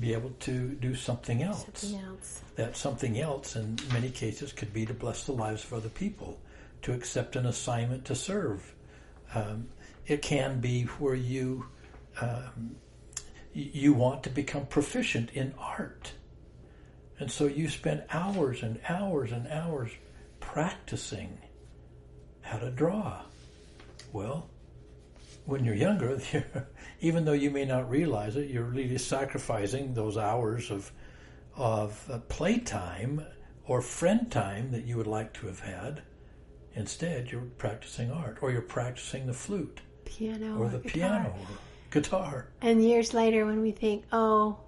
be 0.00 0.12
able 0.12 0.30
to 0.40 0.68
do 0.70 0.94
something 0.94 1.42
else. 1.42 1.64
something 1.64 2.00
else. 2.00 2.42
That 2.56 2.76
something 2.76 3.20
else, 3.20 3.56
in 3.56 3.78
many 3.92 4.10
cases, 4.10 4.52
could 4.52 4.72
be 4.72 4.84
to 4.86 4.94
bless 4.94 5.24
the 5.24 5.32
lives 5.32 5.64
of 5.64 5.72
other 5.74 5.88
people, 5.88 6.38
to 6.82 6.92
accept 6.92 7.36
an 7.36 7.46
assignment 7.46 8.04
to 8.06 8.14
serve. 8.14 8.74
Um, 9.34 9.68
it 10.06 10.22
can 10.22 10.60
be 10.60 10.82
where 10.84 11.14
you 11.14 11.66
um, 12.20 12.76
you 13.52 13.92
want 13.94 14.22
to 14.24 14.30
become 14.30 14.66
proficient 14.66 15.30
in 15.32 15.54
art, 15.58 16.12
and 17.18 17.30
so 17.30 17.46
you 17.46 17.68
spend 17.68 18.04
hours 18.10 18.62
and 18.62 18.78
hours 18.88 19.32
and 19.32 19.46
hours 19.48 19.90
practicing 20.40 21.38
how 22.46 22.58
to 22.58 22.70
draw. 22.70 23.22
Well, 24.12 24.48
when 25.44 25.64
you're 25.64 25.74
younger, 25.74 26.18
you're, 26.32 26.44
even 27.00 27.24
though 27.24 27.32
you 27.32 27.50
may 27.50 27.64
not 27.64 27.90
realize 27.90 28.36
it, 28.36 28.48
you're 28.50 28.64
really 28.64 28.98
sacrificing 28.98 29.94
those 29.94 30.16
hours 30.16 30.70
of 30.70 30.92
of 31.56 32.08
uh, 32.12 32.18
playtime 32.28 33.24
or 33.66 33.80
friend 33.80 34.30
time 34.30 34.70
that 34.72 34.84
you 34.84 34.96
would 34.96 35.06
like 35.06 35.32
to 35.32 35.46
have 35.46 35.60
had. 35.60 36.02
Instead, 36.74 37.30
you're 37.30 37.40
practicing 37.56 38.10
art, 38.10 38.38
or 38.42 38.50
you're 38.52 38.60
practicing 38.60 39.26
the 39.26 39.32
flute, 39.32 39.80
Piano 40.04 40.58
or 40.58 40.68
the 40.68 40.78
guitar. 40.78 40.90
piano, 40.92 41.28
or 41.40 41.56
guitar. 41.90 42.48
And 42.60 42.84
years 42.84 43.14
later, 43.14 43.46
when 43.46 43.62
we 43.62 43.72
think, 43.72 44.04
oh, 44.12 44.58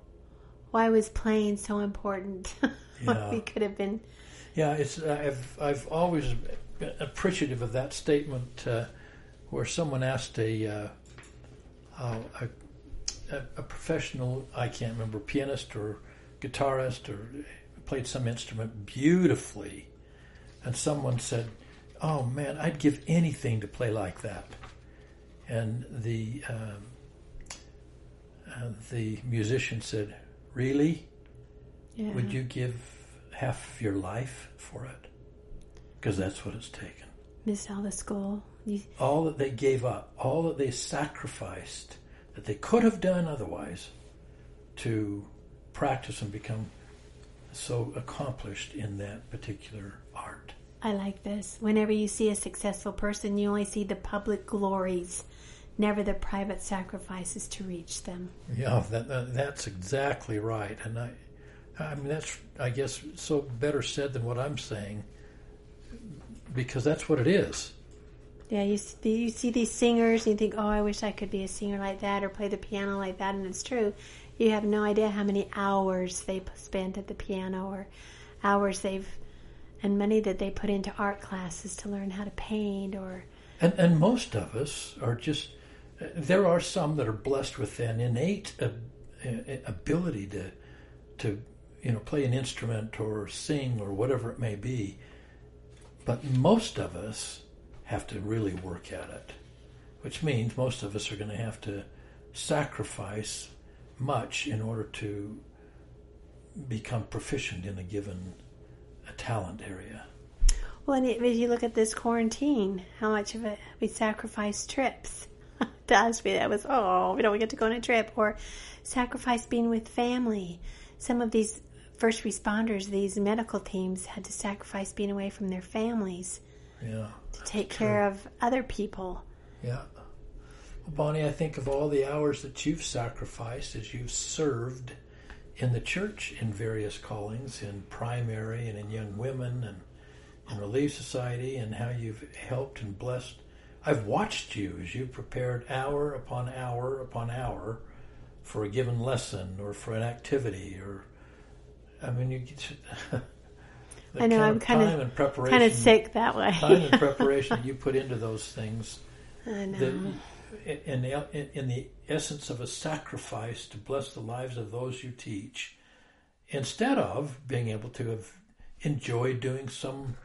why 0.71 0.89
was 0.89 1.09
playing 1.11 1.57
so 1.59 1.79
important? 1.81 2.55
Yeah. 3.01 3.31
we 3.31 3.41
could 3.43 3.63
have 3.63 3.79
been. 3.79 4.01
Yeah, 4.57 4.73
it's 4.73 5.01
I've 5.01 5.57
I've 5.61 5.87
always 5.87 6.35
appreciative 7.01 7.63
of 7.63 7.73
that 7.73 7.93
statement 7.93 8.67
uh, 8.67 8.85
where 9.51 9.65
someone 9.65 10.03
asked 10.03 10.39
a, 10.39 10.67
uh, 10.67 10.89
a 11.99 12.49
a 13.31 13.43
a 13.57 13.63
professional 13.63 14.49
I 14.55 14.69
can't 14.69 14.93
remember 14.93 15.19
pianist 15.19 15.77
or 15.77 15.99
guitarist 16.41 17.09
or 17.09 17.29
played 17.87 18.07
some 18.07 18.29
instrument 18.29 18.87
beautifully, 18.87 19.89
and 20.65 20.77
someone 20.77 21.19
said, 21.19 21.49
"Oh 22.01 22.23
man, 22.25 22.59
I'd 22.59 22.79
give 22.79 23.03
anything 23.07 23.61
to 23.61 23.69
play 23.69 23.91
like 23.91 24.23
that," 24.23 24.47
and 25.49 25.85
the 25.91 26.43
um, 26.49 26.83
uh, 28.47 28.69
the 28.91 29.21
musician 29.25 29.81
said, 29.81 30.15
"Really." 30.55 31.07
Yeah. 31.97 32.13
Would 32.13 32.33
you 32.33 32.45
give 32.45 32.77
half 33.33 33.75
of 33.75 33.83
your 33.83 33.95
life 33.95 34.51
for 34.57 34.87
it? 34.87 35.08
Because 36.01 36.17
that's 36.17 36.45
what 36.45 36.55
it's 36.55 36.69
taken. 36.69 37.07
miss 37.45 37.69
all 37.71 37.83
the 37.83 37.91
school? 37.93 38.43
You, 38.67 38.81
All 39.01 39.25
that 39.25 39.39
they 39.39 39.51
gave 39.51 39.85
up, 39.85 40.13
all 40.19 40.43
that 40.45 40.59
they 40.59 40.71
sacrificed, 40.71 41.97
that 42.35 42.45
they 42.45 42.55
could 42.55 42.83
have 42.83 43.01
done 43.01 43.27
otherwise, 43.27 43.89
to 44.77 45.25
practice 45.73 46.23
and 46.23 46.31
become 46.31 46.67
so 47.53 47.93
accomplished 47.97 48.75
in 48.75 48.99
that 48.99 49.29
particular 49.31 49.95
art. 50.15 50.53
I 50.83 50.93
like 50.93 51.23
this. 51.25 51.57
Whenever 51.61 51.91
you 51.91 52.07
see 52.07 52.29
a 52.31 52.35
successful 52.37 52.93
person, 52.93 53.39
you 53.39 53.49
only 53.49 53.65
see 53.65 53.83
the 53.85 53.97
public 53.97 54.47
glories, 54.47 55.25
never 55.79 56.03
the 56.05 56.15
private 56.15 56.63
sacrifices 56.63 57.49
to 57.49 57.65
reach 57.65 58.05
them. 58.05 58.31
Yeah, 58.55 58.85
that, 58.91 59.09
that 59.09 59.35
that's 59.35 59.67
exactly 59.67 60.39
right, 60.39 60.79
and 60.85 60.99
I, 60.99 61.11
I 61.81 61.95
mean 61.97 62.09
that's 62.09 62.39
I 62.61 62.71
guess 62.71 63.01
so 63.17 63.41
better 63.41 63.83
said 63.83 64.13
than 64.13 64.25
what 64.25 64.39
I'm 64.39 64.59
saying, 64.59 65.03
because 66.55 66.85
that's 66.85 67.09
what 67.09 67.19
it 67.19 67.27
is. 67.27 67.73
Yeah, 68.49 68.63
you 68.63 68.79
see, 68.79 69.17
you 69.25 69.31
see 69.31 69.51
these 69.51 69.71
singers 69.71 70.27
and 70.27 70.33
you 70.33 70.39
think, 70.39 70.55
oh, 70.57 70.69
I 70.69 70.81
wish 70.81 71.03
I 71.03 71.13
could 71.13 71.31
be 71.31 71.45
a 71.45 71.49
singer 71.49 71.79
like 71.79 72.01
that 72.01 72.25
or 72.25 72.31
play 72.31 72.49
the 72.49 72.57
piano 72.57 72.97
like 72.97 73.19
that. 73.19 73.35
And 73.35 73.47
it's 73.47 73.63
true. 73.63 73.93
You 74.39 74.53
have 74.53 74.65
no 74.65 74.85
idea 74.85 75.11
how 75.11 75.25
many 75.25 75.49
hours 75.55 76.23
they 76.23 76.43
spent 76.55 76.97
at 76.97 77.09
the 77.09 77.15
piano 77.15 77.69
or 77.71 77.87
hours 78.43 78.81
they've, 78.81 79.09
and 79.83 79.99
money 79.99 80.21
that 80.21 80.39
they 80.39 80.51
put 80.51 80.71
into 80.71 80.93
art 80.99 81.21
classes 81.21 81.77
to 81.77 81.89
learn 81.89 82.11
how 82.11 82.25
to 82.25 82.31
paint 82.31 82.95
or, 82.95 83.25
And, 83.61 83.75
and 83.75 83.99
most 83.99 84.35
of 84.35 84.55
us 84.55 84.95
are 85.03 85.15
just, 85.15 85.51
uh, 86.01 86.07
there 86.15 86.47
are 86.47 86.61
some 86.61 86.97
that 86.97 87.09
are 87.09 87.13
blessed 87.13 87.59
with 87.59 87.79
an 87.81 88.01
innate 88.01 88.55
ability 89.67 90.27
to, 90.29 90.51
to, 91.19 91.43
you 91.83 91.93
know, 91.93 91.99
play 91.99 92.25
an 92.25 92.33
instrument 92.33 92.99
or 92.99 93.29
sing 93.29 93.81
or 93.81 93.93
whatever 93.93 94.31
it 94.31 94.39
may 94.39 94.55
be. 94.55 94.99
But 96.09 96.25
most 96.25 96.79
of 96.79 96.97
us 96.97 97.43
have 97.85 98.07
to 98.07 98.19
really 98.19 98.55
work 98.55 98.95
at 98.95 99.11
it, 99.11 99.33
which 100.01 100.23
means 100.23 100.57
most 100.57 100.83
of 100.83 100.97
us 100.97 101.13
are 101.13 101.17
going 101.17 101.31
to 101.31 101.37
have 101.37 101.61
to 101.61 101.85
sacrifice 102.33 103.51
much 103.99 104.47
in 104.47 104.63
order 104.63 104.85
to 104.85 105.39
become 106.67 107.03
proficient 107.03 107.67
in 107.67 107.77
a 107.77 107.83
given 107.83 108.33
a 109.07 109.13
talent 109.13 109.61
area. 109.61 110.07
well, 110.87 110.97
and 110.97 111.07
if 111.07 111.37
you 111.37 111.47
look 111.47 111.63
at 111.63 111.75
this 111.75 111.93
quarantine, 111.93 112.85
how 113.01 113.11
much 113.11 113.35
of 113.35 113.45
it 113.45 113.59
we 113.79 113.87
sacrifice 113.87 114.67
trips. 114.67 115.29
to 115.89 115.95
us, 115.95 116.23
that 116.23 116.49
was, 116.49 116.65
oh, 116.67 117.17
we 117.17 117.21
don't 117.21 117.39
get 117.39 117.51
to 117.51 117.57
go 117.57 117.67
on 117.67 117.73
a 117.73 117.83
trip 117.83 118.13
or 118.17 118.39
sacrifice 118.83 119.45
being 119.45 119.69
with 119.69 119.87
family. 119.87 120.59
Some 120.99 121.21
of 121.21 121.33
these 121.33 121.61
first 121.99 122.23
responders, 122.25 122.87
these 122.87 123.19
medical 123.19 123.61
teams 123.61 124.07
had 124.07 124.25
to 124.25 124.33
sacrifice 124.33 124.93
being 124.93 125.11
away 125.11 125.31
from 125.31 125.49
their 125.49 125.63
families 125.63 126.41
Yeah. 126.83 127.09
to 127.33 127.43
take 127.45 127.71
care 127.71 128.07
of 128.07 128.27
other 128.41 128.63
people. 128.63 129.23
Yeah. 129.63 129.83
Well, 129.95 130.95
Bonnie, 130.95 131.25
I 131.25 131.33
think 131.33 131.59
of 131.59 131.69
all 131.69 131.89
the 131.89 132.05
hours 132.07 132.43
that 132.43 132.65
you've 132.65 132.85
sacrificed 132.85 133.75
as 133.75 133.93
you've 133.93 134.11
served 134.13 134.93
in 135.57 135.73
the 135.73 135.81
church 135.81 136.35
in 136.41 136.53
various 136.53 136.99
callings, 136.99 137.63
in 137.63 137.83
primary 137.91 138.69
and 138.69 138.79
in 138.79 138.91
young 138.91 139.17
women 139.19 139.65
and 139.65 139.81
in 140.51 140.59
Relief 140.59 140.95
Society, 140.95 141.57
and 141.57 141.75
how 141.75 141.91
you've 141.91 142.25
helped 142.35 142.81
and 142.81 142.97
blessed. 142.99 143.35
I've 143.85 144.07
watched 144.07 144.55
you 144.57 144.79
as 144.83 144.95
you've 144.95 145.13
prepared 145.13 145.67
hour 145.69 146.15
upon 146.15 146.49
hour 146.49 147.01
upon 147.01 147.31
hour 147.31 147.81
for 148.43 148.65
a 148.65 148.69
given 148.69 149.01
lesson 149.01 149.59
or 149.61 149.73
for 149.75 149.95
an 149.95 150.03
activity 150.03 150.79
or, 150.81 151.05
I 152.03 152.11
mean, 152.11 152.31
you 152.31 152.39
get 152.41 152.71
I 154.19 154.27
know, 154.27 154.59
kind 154.59 154.83
I'm 154.83 154.89
of 154.89 155.01
and 155.01 155.15
preparation 155.15 155.59
Kind 155.59 155.71
of 155.71 155.79
sick 155.79 156.13
that 156.15 156.35
way. 156.35 156.51
time 156.53 156.73
and 156.83 156.93
preparation 156.99 157.61
you 157.65 157.75
put 157.75 157.95
into 157.95 158.17
those 158.17 158.51
things 158.51 159.01
I 159.47 159.67
know. 159.67 159.79
The, 159.79 160.93
in, 160.93 161.03
the, 161.03 161.59
in 161.59 161.69
the 161.69 161.89
essence 162.09 162.51
of 162.51 162.61
a 162.61 162.67
sacrifice 162.67 163.67
to 163.67 163.77
bless 163.77 164.15
the 164.15 164.21
lives 164.21 164.57
of 164.57 164.71
those 164.71 165.05
you 165.05 165.11
teach, 165.11 165.77
instead 166.49 166.99
of 166.99 167.39
being 167.47 167.69
able 167.69 167.91
to 167.91 168.09
have 168.09 168.33
enjoyed 168.81 169.41
doing 169.41 169.69
some, 169.69 170.17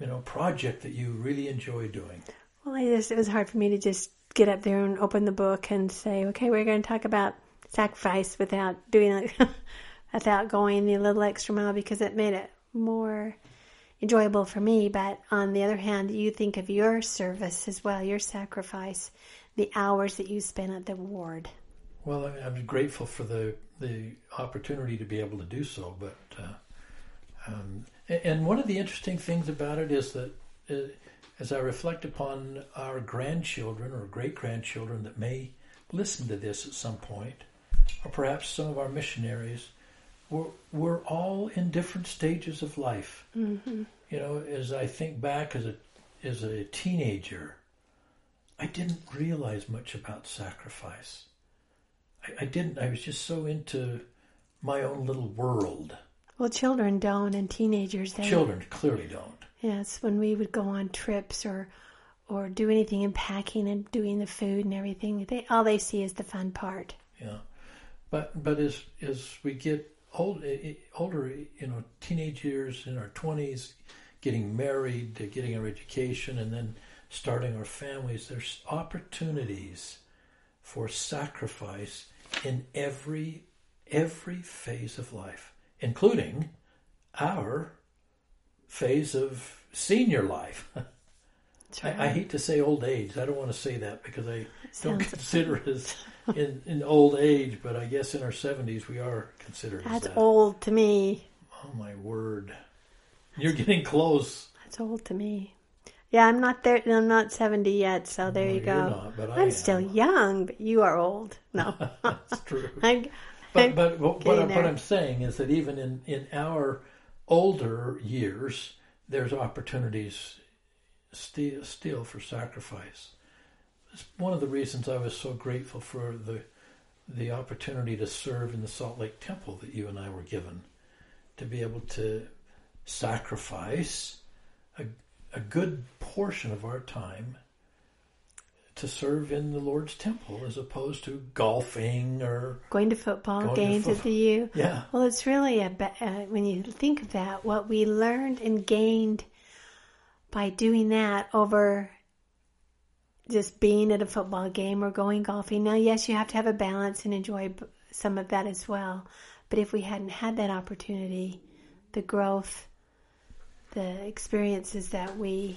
you 0.00 0.06
know, 0.06 0.18
project 0.18 0.82
that 0.82 0.92
you 0.92 1.12
really 1.12 1.48
enjoy 1.48 1.88
doing. 1.88 2.22
Well, 2.64 2.74
I 2.74 2.84
just 2.86 3.12
it 3.12 3.16
was 3.16 3.28
hard 3.28 3.48
for 3.48 3.58
me 3.58 3.68
to 3.70 3.78
just 3.78 4.10
get 4.34 4.48
up 4.48 4.62
there 4.62 4.84
and 4.84 4.98
open 4.98 5.24
the 5.24 5.32
book 5.32 5.70
and 5.70 5.90
say, 5.90 6.26
okay, 6.26 6.50
we're 6.50 6.64
going 6.64 6.82
to 6.82 6.88
talk 6.88 7.04
about 7.04 7.34
sacrifice 7.68 8.38
without 8.38 8.76
doing 8.90 9.12
it, 9.12 9.32
without 10.14 10.48
going 10.48 10.86
the 10.86 10.96
little 10.96 11.22
extra 11.22 11.54
mile 11.54 11.72
because 11.72 12.00
it 12.00 12.14
made 12.14 12.32
it 12.32 12.50
more 12.72 13.36
enjoyable 14.00 14.44
for 14.44 14.60
me. 14.60 14.88
But 14.88 15.20
on 15.30 15.52
the 15.52 15.64
other 15.64 15.76
hand, 15.76 16.10
you 16.10 16.30
think 16.30 16.56
of 16.56 16.70
your 16.70 17.02
service 17.02 17.68
as 17.68 17.82
well, 17.82 18.02
your 18.02 18.20
sacrifice, 18.20 19.10
the 19.56 19.70
hours 19.74 20.16
that 20.16 20.28
you 20.28 20.40
spent 20.40 20.72
at 20.72 20.86
the 20.86 20.96
ward. 20.96 21.48
Well, 22.04 22.32
I'm 22.44 22.64
grateful 22.64 23.06
for 23.06 23.24
the 23.24 23.56
the 23.80 24.12
opportunity 24.38 24.96
to 24.96 25.04
be 25.04 25.18
able 25.18 25.36
to 25.38 25.44
do 25.44 25.64
so. 25.64 25.96
But 25.98 26.16
uh, 26.38 26.52
um, 27.48 27.84
and 28.08 28.46
one 28.46 28.58
of 28.58 28.66
the 28.66 28.78
interesting 28.78 29.18
things 29.18 29.48
about 29.48 29.78
it 29.78 29.90
is 29.90 30.12
that 30.12 30.30
uh, 30.70 30.74
as 31.40 31.50
I 31.50 31.58
reflect 31.58 32.04
upon 32.04 32.62
our 32.76 33.00
grandchildren 33.00 33.92
or 33.92 34.06
great 34.06 34.36
grandchildren 34.36 35.02
that 35.02 35.18
may 35.18 35.50
listen 35.92 36.28
to 36.28 36.36
this 36.36 36.66
at 36.66 36.72
some 36.72 36.96
point, 36.96 37.42
or 38.04 38.10
perhaps 38.10 38.48
some 38.48 38.68
of 38.68 38.78
our 38.78 38.88
missionaries, 38.88 39.68
we're, 40.34 40.50
we're 40.72 41.02
all 41.04 41.48
in 41.54 41.70
different 41.70 42.08
stages 42.08 42.62
of 42.62 42.76
life. 42.76 43.24
Mm-hmm. 43.36 43.84
You 44.10 44.18
know, 44.18 44.38
as 44.38 44.72
I 44.72 44.86
think 44.86 45.20
back 45.20 45.54
as 45.54 45.66
a 45.66 45.74
as 46.24 46.42
a 46.42 46.64
teenager, 46.64 47.56
I 48.58 48.66
didn't 48.66 49.00
realize 49.14 49.68
much 49.68 49.94
about 49.94 50.26
sacrifice. 50.26 51.24
I, 52.26 52.42
I 52.42 52.44
didn't. 52.46 52.78
I 52.78 52.88
was 52.90 53.00
just 53.00 53.24
so 53.24 53.46
into 53.46 54.00
my 54.60 54.82
own 54.82 55.06
little 55.06 55.28
world. 55.28 55.96
Well, 56.36 56.48
children 56.48 56.98
don't, 56.98 57.34
and 57.34 57.48
teenagers 57.48 58.14
they 58.14 58.28
children 58.28 58.64
clearly 58.70 59.06
don't. 59.06 59.38
Yes, 59.60 60.02
when 60.02 60.18
we 60.18 60.34
would 60.34 60.50
go 60.50 60.62
on 60.62 60.88
trips 60.88 61.46
or 61.46 61.68
or 62.28 62.48
do 62.48 62.70
anything 62.70 63.02
in 63.02 63.12
packing 63.12 63.68
and 63.68 63.90
doing 63.92 64.18
the 64.18 64.26
food 64.26 64.64
and 64.64 64.74
everything, 64.74 65.24
they 65.26 65.46
all 65.48 65.62
they 65.62 65.78
see 65.78 66.02
is 66.02 66.14
the 66.14 66.24
fun 66.24 66.50
part. 66.50 66.94
Yeah, 67.20 67.38
but 68.10 68.42
but 68.42 68.58
as 68.58 68.82
as 69.00 69.36
we 69.44 69.54
get 69.54 69.93
old, 70.14 70.44
eh, 70.44 70.58
eh, 70.62 70.74
older, 70.98 71.28
you 71.58 71.66
know, 71.66 71.84
teenage 72.00 72.44
years 72.44 72.86
in 72.86 72.98
our 72.98 73.08
twenties, 73.08 73.74
getting 74.20 74.56
married, 74.56 75.14
getting 75.32 75.56
our 75.56 75.66
education, 75.66 76.38
and 76.38 76.52
then 76.52 76.76
starting 77.08 77.56
our 77.56 77.64
families, 77.64 78.28
there's 78.28 78.62
opportunities 78.70 79.98
for 80.62 80.88
sacrifice 80.88 82.06
in 82.42 82.66
every 82.74 83.44
every 83.90 84.42
phase 84.42 84.98
of 84.98 85.12
life, 85.12 85.52
including 85.80 86.48
our 87.20 87.72
phase 88.66 89.14
of 89.14 89.60
senior 89.72 90.22
life. 90.22 90.68
Right. 91.82 91.98
I, 91.98 92.04
I, 92.04 92.08
hate 92.08 92.30
to 92.30 92.38
say 92.38 92.60
old 92.60 92.84
age. 92.84 93.16
I 93.16 93.24
don't 93.24 93.36
want 93.36 93.50
to 93.50 93.58
say 93.58 93.78
that 93.78 94.02
because 94.02 94.28
I 94.28 94.46
don't 94.82 94.98
consider 94.98 95.56
it 95.56 95.66
as 95.66 95.94
in, 96.34 96.62
in 96.66 96.82
old 96.82 97.16
age, 97.16 97.58
but 97.62 97.76
I 97.76 97.86
guess 97.86 98.14
in 98.14 98.22
our 98.22 98.32
seventies 98.32 98.88
we 98.88 98.98
are 98.98 99.30
considered. 99.38 99.84
That's 99.84 100.06
that. 100.06 100.16
old 100.16 100.60
to 100.62 100.70
me. 100.70 101.26
Oh 101.64 101.70
my 101.76 101.94
word! 101.96 102.54
You're 103.36 103.52
getting 103.52 103.82
close. 103.82 104.48
That's 104.64 104.80
old 104.80 105.04
to 105.06 105.14
me. 105.14 105.54
Yeah, 106.10 106.26
I'm 106.26 106.40
not 106.40 106.62
there. 106.62 106.80
I'm 106.86 107.08
not 107.08 107.32
seventy 107.32 107.72
yet, 107.72 108.06
so 108.06 108.30
there 108.30 108.46
no, 108.46 108.52
you 108.52 108.60
go. 108.60 108.88
Not, 108.88 109.16
but 109.16 109.30
I'm 109.32 109.50
still 109.50 109.80
young, 109.80 110.46
but 110.46 110.60
you 110.60 110.82
are 110.82 110.96
old. 110.96 111.38
No, 111.52 111.74
that's 112.02 112.40
true. 112.40 112.70
I'm, 112.82 113.06
but 113.52 113.74
but 113.74 113.98
what, 113.98 114.24
what, 114.24 114.48
what 114.48 114.64
I'm 114.64 114.78
saying 114.78 115.22
is 115.22 115.38
that 115.38 115.50
even 115.50 115.78
in 115.78 116.02
in 116.06 116.28
our 116.32 116.82
older 117.26 117.98
years, 118.02 118.74
there's 119.08 119.32
opportunities 119.32 120.36
still, 121.14 121.64
still 121.64 122.04
for 122.04 122.20
sacrifice. 122.20 123.10
It's 123.92 124.04
one 124.18 124.32
of 124.32 124.40
the 124.40 124.46
reasons 124.46 124.88
I 124.88 124.96
was 124.96 125.16
so 125.16 125.32
grateful 125.32 125.80
for 125.80 126.16
the 126.16 126.42
the 127.06 127.30
opportunity 127.32 127.96
to 127.98 128.06
serve 128.06 128.54
in 128.54 128.62
the 128.62 128.68
Salt 128.68 128.98
Lake 128.98 129.20
Temple 129.20 129.58
that 129.60 129.74
you 129.74 129.88
and 129.88 129.98
I 129.98 130.08
were 130.08 130.22
given, 130.22 130.62
to 131.36 131.44
be 131.44 131.60
able 131.60 131.80
to 131.80 132.26
sacrifice 132.86 134.16
a, 134.78 134.86
a 135.34 135.40
good 135.40 135.84
portion 136.00 136.50
of 136.50 136.64
our 136.64 136.80
time 136.80 137.36
to 138.76 138.88
serve 138.88 139.32
in 139.32 139.52
the 139.52 139.60
Lord's 139.60 139.94
temple 139.94 140.40
as 140.46 140.58
opposed 140.58 141.04
to 141.04 141.22
golfing 141.34 142.22
or 142.22 142.58
going 142.70 142.90
to 142.90 142.96
football 142.96 143.42
going 143.42 143.54
games 143.54 143.84
to 143.84 143.94
football. 143.94 143.98
at 143.98 144.02
the 144.02 144.12
U. 144.12 144.50
Yeah. 144.54 144.82
Well, 144.90 145.04
it's 145.04 145.26
really 145.26 145.60
a 145.60 145.70
uh, 146.00 146.24
when 146.26 146.44
you 146.44 146.62
think 146.62 147.02
of 147.02 147.12
that, 147.12 147.44
what 147.44 147.68
we 147.68 147.86
learned 147.86 148.40
and 148.40 148.66
gained 148.66 149.24
by 150.34 150.50
doing 150.50 150.88
that 150.88 151.28
over 151.32 151.88
just 153.30 153.60
being 153.60 153.92
at 153.92 154.02
a 154.02 154.06
football 154.06 154.50
game 154.50 154.82
or 154.82 154.90
going 154.90 155.22
golfing. 155.22 155.62
Now, 155.62 155.76
yes, 155.76 156.08
you 156.08 156.16
have 156.16 156.26
to 156.28 156.36
have 156.36 156.48
a 156.48 156.52
balance 156.52 157.04
and 157.04 157.14
enjoy 157.14 157.54
some 157.92 158.18
of 158.18 158.28
that 158.28 158.48
as 158.48 158.66
well. 158.66 159.06
But 159.48 159.60
if 159.60 159.72
we 159.72 159.82
hadn't 159.82 160.08
had 160.08 160.36
that 160.38 160.50
opportunity, 160.50 161.40
the 161.92 162.02
growth, 162.02 162.66
the 163.74 164.04
experiences 164.04 164.88
that 164.88 165.16
we 165.16 165.56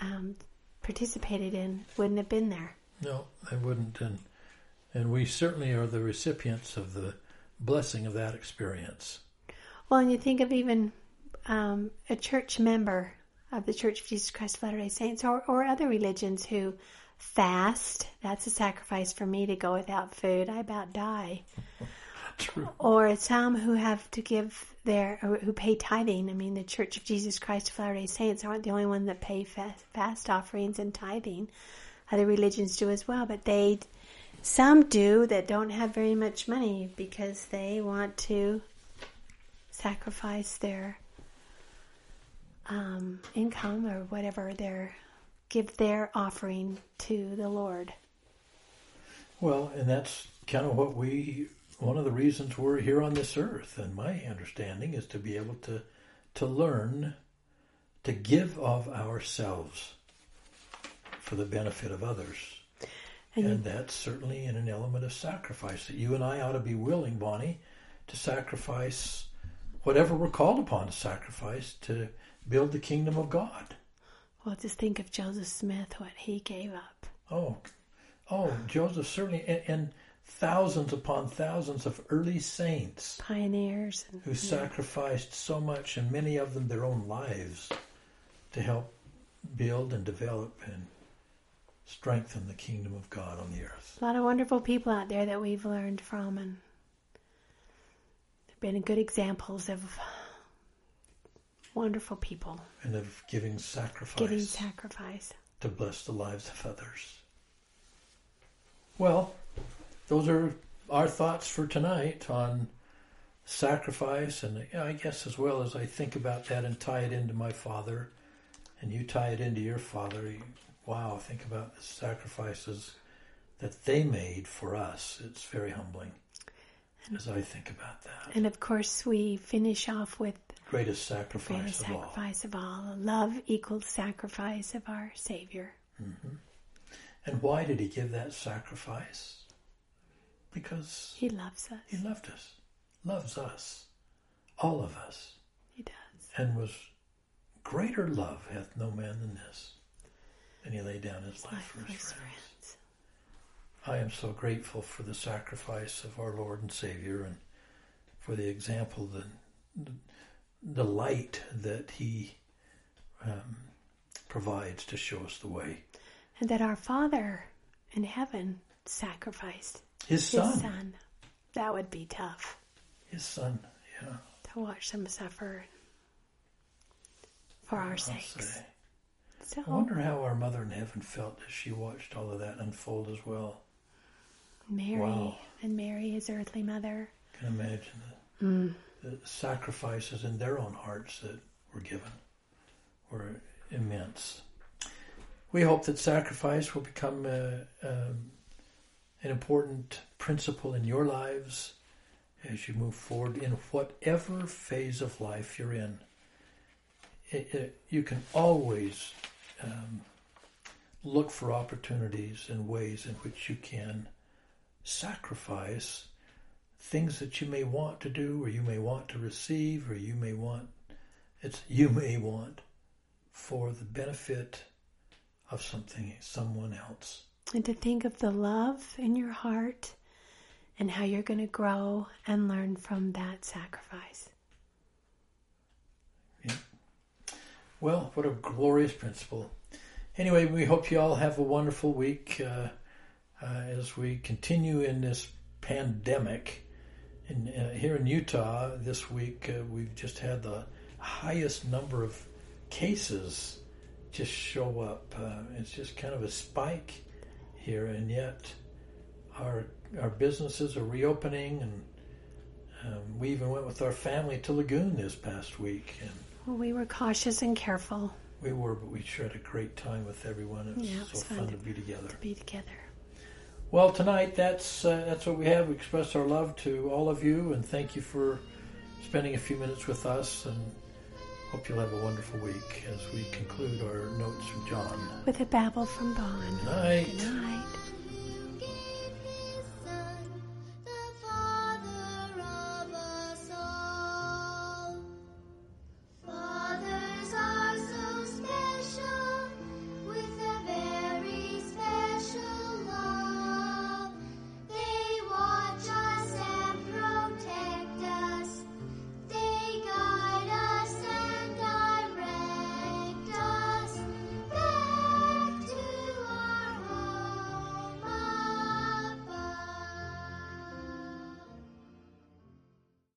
um, 0.00 0.34
participated 0.82 1.54
in 1.54 1.84
wouldn't 1.96 2.18
have 2.18 2.28
been 2.28 2.48
there. 2.48 2.74
No, 3.00 3.26
they 3.48 3.56
wouldn't, 3.56 4.00
and 4.00 4.18
and 4.92 5.12
we 5.12 5.26
certainly 5.26 5.70
are 5.70 5.86
the 5.86 6.00
recipients 6.00 6.76
of 6.76 6.92
the 6.92 7.14
blessing 7.60 8.04
of 8.04 8.14
that 8.14 8.34
experience. 8.34 9.20
Well, 9.88 10.00
and 10.00 10.10
you 10.10 10.18
think 10.18 10.40
of 10.40 10.50
even 10.50 10.90
um, 11.46 11.92
a 12.10 12.16
church 12.16 12.58
member 12.58 13.12
of 13.52 13.66
the 13.66 13.74
Church 13.74 14.00
of 14.00 14.06
Jesus 14.06 14.30
Christ 14.30 14.56
of 14.56 14.62
Latter-day 14.64 14.88
Saints 14.88 15.24
or, 15.24 15.42
or 15.48 15.64
other 15.64 15.88
religions 15.88 16.44
who 16.44 16.74
fast. 17.16 18.06
That's 18.22 18.46
a 18.46 18.50
sacrifice 18.50 19.12
for 19.12 19.26
me 19.26 19.46
to 19.46 19.56
go 19.56 19.72
without 19.72 20.14
food. 20.14 20.48
I 20.48 20.58
about 20.58 20.92
die. 20.92 21.42
True. 22.38 22.68
Or 22.78 23.16
some 23.16 23.56
who 23.56 23.72
have 23.72 24.08
to 24.12 24.22
give 24.22 24.72
their, 24.84 25.16
who 25.16 25.52
pay 25.52 25.74
tithing. 25.74 26.30
I 26.30 26.34
mean, 26.34 26.54
the 26.54 26.62
Church 26.62 26.96
of 26.96 27.04
Jesus 27.04 27.38
Christ 27.38 27.70
of 27.70 27.78
Latter-day 27.78 28.06
Saints 28.06 28.44
aren't 28.44 28.62
the 28.62 28.70
only 28.70 28.86
one 28.86 29.06
that 29.06 29.20
pay 29.20 29.42
fast, 29.44 29.84
fast 29.92 30.30
offerings 30.30 30.78
and 30.78 30.94
tithing. 30.94 31.48
Other 32.12 32.26
religions 32.26 32.76
do 32.76 32.90
as 32.90 33.08
well, 33.08 33.26
but 33.26 33.44
they, 33.44 33.80
some 34.42 34.84
do 34.84 35.26
that 35.26 35.48
don't 35.48 35.70
have 35.70 35.94
very 35.94 36.14
much 36.14 36.46
money 36.46 36.92
because 36.96 37.46
they 37.46 37.80
want 37.80 38.16
to 38.18 38.62
sacrifice 39.70 40.56
their 40.58 40.98
um, 42.68 43.20
income 43.34 43.86
or 43.86 44.04
whatever 44.04 44.52
their 44.54 44.94
give 45.48 45.76
their 45.76 46.10
offering 46.14 46.78
to 46.98 47.34
the 47.36 47.48
Lord. 47.48 47.92
Well, 49.40 49.72
and 49.74 49.88
that's 49.88 50.28
kind 50.46 50.66
of 50.66 50.76
what 50.76 50.94
we 50.94 51.48
one 51.78 51.96
of 51.96 52.04
the 52.04 52.10
reasons 52.10 52.58
we're 52.58 52.80
here 52.80 53.00
on 53.02 53.14
this 53.14 53.36
earth, 53.36 53.78
and 53.78 53.94
my 53.94 54.24
understanding 54.28 54.94
is 54.94 55.06
to 55.06 55.18
be 55.18 55.36
able 55.36 55.54
to 55.62 55.82
to 56.34 56.46
learn 56.46 57.14
to 58.04 58.12
give 58.12 58.58
of 58.58 58.88
ourselves 58.88 59.94
for 61.20 61.36
the 61.36 61.44
benefit 61.44 61.90
of 61.90 62.02
others. 62.02 62.36
And, 63.36 63.46
and 63.46 63.64
that's 63.64 63.94
certainly 63.94 64.44
in 64.44 64.56
an 64.56 64.68
element 64.68 65.04
of 65.04 65.12
sacrifice 65.12 65.86
that 65.86 65.96
you 65.96 66.14
and 66.14 66.24
I 66.24 66.40
ought 66.40 66.52
to 66.52 66.58
be 66.58 66.74
willing, 66.74 67.18
Bonnie, 67.18 67.60
to 68.08 68.16
sacrifice 68.16 69.26
whatever 69.82 70.14
we're 70.14 70.30
called 70.30 70.58
upon 70.58 70.86
to 70.86 70.92
sacrifice 70.92 71.74
to 71.82 72.08
build 72.48 72.72
the 72.72 72.78
kingdom 72.78 73.16
of 73.16 73.30
God. 73.30 73.76
Well, 74.44 74.56
just 74.60 74.78
think 74.78 74.98
of 74.98 75.10
Joseph 75.10 75.46
Smith, 75.46 75.94
what 75.98 76.12
he 76.16 76.40
gave 76.40 76.72
up. 76.72 77.06
Oh, 77.30 77.56
oh, 78.30 78.56
Joseph 78.66 79.06
certainly, 79.06 79.44
and, 79.46 79.62
and 79.66 79.88
thousands 80.24 80.92
upon 80.92 81.28
thousands 81.28 81.86
of 81.86 82.00
early 82.10 82.38
saints, 82.38 83.18
pioneers, 83.20 84.04
and, 84.12 84.22
who 84.22 84.30
yeah. 84.30 84.36
sacrificed 84.36 85.34
so 85.34 85.60
much, 85.60 85.96
and 85.96 86.10
many 86.10 86.36
of 86.36 86.54
them 86.54 86.68
their 86.68 86.84
own 86.84 87.06
lives, 87.08 87.68
to 88.52 88.62
help 88.62 88.92
build 89.56 89.92
and 89.92 90.04
develop 90.04 90.60
and 90.66 90.86
strengthen 91.86 92.46
the 92.46 92.54
kingdom 92.54 92.94
of 92.94 93.08
God 93.10 93.40
on 93.40 93.50
the 93.52 93.64
earth. 93.64 93.98
A 94.00 94.04
lot 94.04 94.16
of 94.16 94.24
wonderful 94.24 94.60
people 94.60 94.92
out 94.92 95.08
there 95.08 95.26
that 95.26 95.40
we've 95.40 95.64
learned 95.64 96.00
from, 96.00 96.38
and 96.38 96.56
they've 98.46 98.60
been 98.60 98.80
good 98.82 98.98
examples 98.98 99.68
of 99.68 99.98
wonderful 101.78 102.16
people. 102.16 102.60
And 102.82 102.96
of 102.96 103.22
giving 103.30 103.56
sacrifice. 103.58 104.18
Giving 104.18 104.40
sacrifice. 104.40 105.32
To 105.60 105.68
bless 105.68 106.04
the 106.04 106.12
lives 106.12 106.48
of 106.48 106.66
others. 106.66 107.20
Well, 108.98 109.32
those 110.08 110.28
are 110.28 110.52
our 110.90 111.06
thoughts 111.06 111.48
for 111.48 111.68
tonight 111.68 112.28
on 112.28 112.66
sacrifice, 113.44 114.42
and 114.42 114.66
I 114.74 114.92
guess 114.92 115.26
as 115.26 115.38
well 115.38 115.62
as 115.62 115.76
I 115.76 115.86
think 115.86 116.16
about 116.16 116.46
that 116.46 116.64
and 116.64 116.78
tie 116.80 117.00
it 117.00 117.12
into 117.12 117.32
my 117.32 117.52
father, 117.52 118.10
and 118.80 118.92
you 118.92 119.04
tie 119.04 119.28
it 119.28 119.40
into 119.40 119.60
your 119.60 119.78
father, 119.78 120.34
wow, 120.84 121.16
think 121.16 121.44
about 121.44 121.76
the 121.76 121.82
sacrifices 121.82 122.96
that 123.60 123.84
they 123.84 124.02
made 124.02 124.48
for 124.48 124.74
us. 124.74 125.22
It's 125.24 125.44
very 125.44 125.70
humbling 125.70 126.10
and, 127.08 127.16
as 127.16 127.28
I 127.28 127.40
think 127.40 127.70
about 127.70 128.02
that. 128.02 128.34
And 128.34 128.46
of 128.46 128.60
course, 128.60 129.04
we 129.06 129.36
finish 129.36 129.88
off 129.88 130.18
with 130.18 130.36
Greatest 130.68 131.06
sacrifice 131.06 131.56
greatest 131.58 131.80
of 131.88 131.90
all. 131.96 132.02
sacrifice 132.02 132.44
of 132.44 132.54
all. 132.54 132.94
Love 132.98 133.40
equals 133.46 133.86
sacrifice 133.86 134.74
of 134.74 134.82
our 134.88 135.10
Savior. 135.14 135.72
Mm-hmm. 136.02 136.36
And 137.26 137.42
why 137.42 137.64
did 137.64 137.80
he 137.80 137.88
give 137.88 138.10
that 138.12 138.32
sacrifice? 138.32 139.44
Because 140.52 141.14
He 141.16 141.28
loves 141.30 141.68
us. 141.72 141.78
he 141.86 141.96
loved 141.98 142.26
us, 142.30 142.52
loves 143.04 143.36
us, 143.38 143.86
all 144.58 144.82
of 144.82 144.96
us, 144.96 145.34
He 145.72 145.82
does. 145.82 146.28
and 146.36 146.56
was 146.56 146.72
greater 147.62 148.08
love 148.08 148.46
hath 148.50 148.76
no 148.76 148.90
man 148.90 149.20
than 149.20 149.34
this. 149.34 149.72
And 150.64 150.74
he 150.74 150.80
laid 150.82 151.02
down 151.02 151.22
his 151.22 151.44
life 151.44 151.52
Life 151.54 151.62
for 151.64 151.80
his 151.84 151.96
his 152.00 152.12
friends. 152.12 152.32
friends. 152.32 152.76
I 153.86 153.96
am 153.98 154.10
so 154.10 154.32
grateful 154.32 154.82
for 154.82 155.02
the 155.02 155.14
sacrifice 155.14 156.04
of 156.04 156.18
our 156.18 156.34
Lord 156.36 156.60
and 156.62 156.72
Savior 156.72 157.22
and 157.22 157.36
for 158.18 158.34
the 158.34 158.48
example, 158.48 159.06
the, 159.06 159.24
the, 160.62 160.84
light 160.84 161.42
that 161.62 161.90
He 161.92 162.36
um, 163.24 163.56
provides 164.28 164.84
to 164.86 164.96
show 164.96 165.18
us 165.20 165.38
the 165.38 165.48
way. 165.48 165.84
And 166.40 166.48
that 166.50 166.60
our 166.60 166.76
Father 166.76 167.44
in 167.92 168.04
heaven 168.04 168.60
sacrificed 168.84 169.82
His 170.06 170.24
Son. 170.26 170.52
His 170.52 170.60
Son. 170.62 170.94
That 171.54 171.72
would 171.74 171.90
be 171.90 172.06
tough 172.06 172.56
His 173.06 173.24
Son, 173.24 173.58
yeah. 174.02 174.16
to 174.52 174.60
watch 174.60 174.90
them 174.92 175.06
suffer 175.06 175.64
for 177.64 177.76
our 177.76 177.92
I'll 177.92 177.98
sakes. 177.98 178.54
say. 178.54 178.62
So 179.42 179.64
I 179.66 179.70
wonder 179.70 179.94
how 179.94 180.22
our 180.22 180.34
Mother 180.34 180.62
in 180.62 180.70
Heaven 180.70 181.00
felt 181.00 181.38
as 181.46 181.52
she 181.52 181.72
watched 181.72 182.16
all 182.16 182.30
of 182.30 182.38
that 182.40 182.56
unfold 182.58 183.08
as 183.08 183.24
well. 183.26 183.60
Mary 184.68 185.00
Wow. 185.00 185.36
and 185.62 185.74
Mary, 185.76 186.10
his 186.10 186.28
earthly 186.28 186.62
mother. 186.62 187.08
can 187.38 187.48
imagine 187.48 188.02
the, 188.40 188.44
Mm. 188.44 188.74
Sacrifices 189.24 190.24
in 190.24 190.38
their 190.38 190.58
own 190.58 190.74
hearts 190.74 191.20
that 191.20 191.38
were 191.74 191.80
given 191.80 192.12
were 193.10 193.40
immense. 193.70 194.42
We 195.52 195.62
hope 195.62 195.86
that 195.86 195.98
sacrifice 195.98 196.74
will 196.74 196.82
become 196.82 197.24
uh, 197.26 197.86
um, 197.86 198.30
an 199.22 199.30
important 199.30 200.00
principle 200.18 200.74
in 200.74 200.84
your 200.84 201.04
lives 201.04 201.74
as 202.44 202.68
you 202.68 202.74
move 202.74 202.94
forward 202.94 203.38
in 203.38 203.52
whatever 203.70 204.46
phase 204.46 205.00
of 205.00 205.20
life 205.20 205.58
you're 205.58 205.72
in. 205.72 205.98
It, 207.30 207.48
it, 207.52 207.80
you 207.88 208.02
can 208.02 208.22
always 208.32 209.12
um, 209.62 210.02
look 211.02 211.30
for 211.30 211.52
opportunities 211.52 212.46
and 212.48 212.68
ways 212.68 213.06
in 213.06 213.14
which 213.16 213.48
you 213.48 213.56
can 213.56 214.08
sacrifice 214.84 216.07
things 216.80 217.18
that 217.18 217.40
you 217.40 217.46
may 217.46 217.64
want 217.64 218.00
to 218.00 218.08
do 218.08 218.42
or 218.44 218.48
you 218.48 218.62
may 218.62 218.78
want 218.78 219.08
to 219.08 219.18
receive 219.18 219.90
or 219.90 219.94
you 219.96 220.14
may 220.14 220.32
want 220.32 220.68
it's 221.42 221.62
you 221.68 221.88
may 221.88 222.16
want 222.16 222.60
for 223.32 223.70
the 223.72 223.84
benefit 223.84 224.62
of 225.50 225.62
something 225.62 226.14
someone 226.20 226.72
else 226.72 227.24
And 227.54 227.64
to 227.64 227.74
think 227.74 228.04
of 228.04 228.18
the 228.18 228.30
love 228.30 228.94
in 228.98 229.16
your 229.16 229.32
heart 229.32 229.92
and 230.78 230.90
how 230.90 231.04
you're 231.04 231.22
going 231.22 231.40
to 231.40 231.46
grow 231.46 232.06
and 232.26 232.48
learn 232.48 232.76
from 232.76 233.12
that 233.12 233.44
sacrifice. 233.44 234.28
yeah. 236.44 236.52
well 237.80 238.10
what 238.14 238.26
a 238.26 238.30
glorious 238.30 238.92
principle 238.92 239.50
anyway 240.16 240.46
we 240.46 240.64
hope 240.64 240.90
you 240.90 241.00
all 241.00 241.16
have 241.16 241.38
a 241.38 241.42
wonderful 241.42 241.92
week 241.92 242.40
uh, 242.44 242.68
uh, 243.42 243.46
as 243.46 243.96
we 243.96 244.16
continue 244.18 244.80
in 244.80 245.00
this 245.00 245.28
pandemic 245.60 246.64
in, 247.28 247.48
uh, 247.48 247.70
here 247.74 247.96
in 247.96 248.06
utah 248.06 248.70
this 248.78 249.10
week 249.10 249.50
uh, 249.54 249.62
we've 249.70 249.94
just 249.94 250.18
had 250.18 250.42
the 250.42 250.64
highest 250.98 251.66
number 251.66 252.02
of 252.02 252.20
cases 252.70 253.58
just 254.12 254.32
show 254.32 254.80
up 254.80 255.14
uh, 255.18 255.42
it's 255.58 255.70
just 255.70 255.96
kind 255.96 256.14
of 256.14 256.22
a 256.22 256.30
spike 256.30 256.92
here 257.56 257.86
and 257.86 258.10
yet 258.10 258.52
our 259.38 259.64
our 260.00 260.10
businesses 260.10 260.76
are 260.76 260.84
reopening 260.84 261.60
and 261.60 261.82
um, 262.84 263.18
we 263.18 263.30
even 263.30 263.50
went 263.50 263.66
with 263.66 263.82
our 263.82 263.92
family 263.92 264.38
to 264.38 264.52
lagoon 264.52 264.96
this 264.96 265.14
past 265.14 265.58
week 265.58 265.94
and 266.00 266.10
Well, 266.46 266.56
we 266.56 266.72
were 266.72 266.86
cautious 266.86 267.42
and 267.42 267.56
careful 267.56 268.12
we 268.40 268.52
were, 268.52 268.74
but 268.74 268.88
we 268.88 269.02
sure 269.02 269.26
had 269.26 269.34
a 269.34 269.38
great 269.38 269.76
time 269.76 270.06
with 270.06 270.24
everyone. 270.24 270.68
It 270.68 270.76
was, 270.78 270.88
Yeah, 270.88 270.96
it 271.02 271.10
was 271.10 271.20
so 271.22 271.24
fun 271.24 271.38
fun 271.38 271.46
to- 271.48 271.56
to 271.56 271.58
be 271.64 271.72
together. 271.72 272.06
to 272.08 272.16
be 272.18 272.34
together. 272.36 272.70
Well, 273.70 273.92
tonight 273.92 274.34
that's 274.34 274.84
uh, 274.86 275.04
that's 275.06 275.26
what 275.26 275.36
we 275.36 275.44
have. 275.46 275.68
We 275.68 275.74
express 275.74 276.16
our 276.16 276.24
love 276.24 276.56
to 276.56 276.90
all 276.90 277.10
of 277.10 277.22
you, 277.22 277.52
and 277.52 277.64
thank 277.64 277.94
you 277.94 278.00
for 278.00 278.40
spending 279.04 279.34
a 279.34 279.38
few 279.38 279.56
minutes 279.56 279.86
with 279.86 280.06
us. 280.06 280.46
And 280.46 280.56
hope 281.52 281.68
you'll 281.68 281.80
have 281.80 281.92
a 281.92 282.02
wonderful 282.02 282.40
week 282.40 282.84
as 282.90 283.00
we 283.12 283.24
conclude 283.24 283.82
our 283.82 284.08
notes 284.18 284.46
from 284.46 284.66
John. 284.68 285.08
With 285.26 285.40
a 285.40 285.44
babble 285.44 285.84
from 285.84 286.14
Bon. 286.14 286.40
Good 286.40 286.64
night. 286.64 287.06
Good 287.18 287.34
night. 287.34 287.66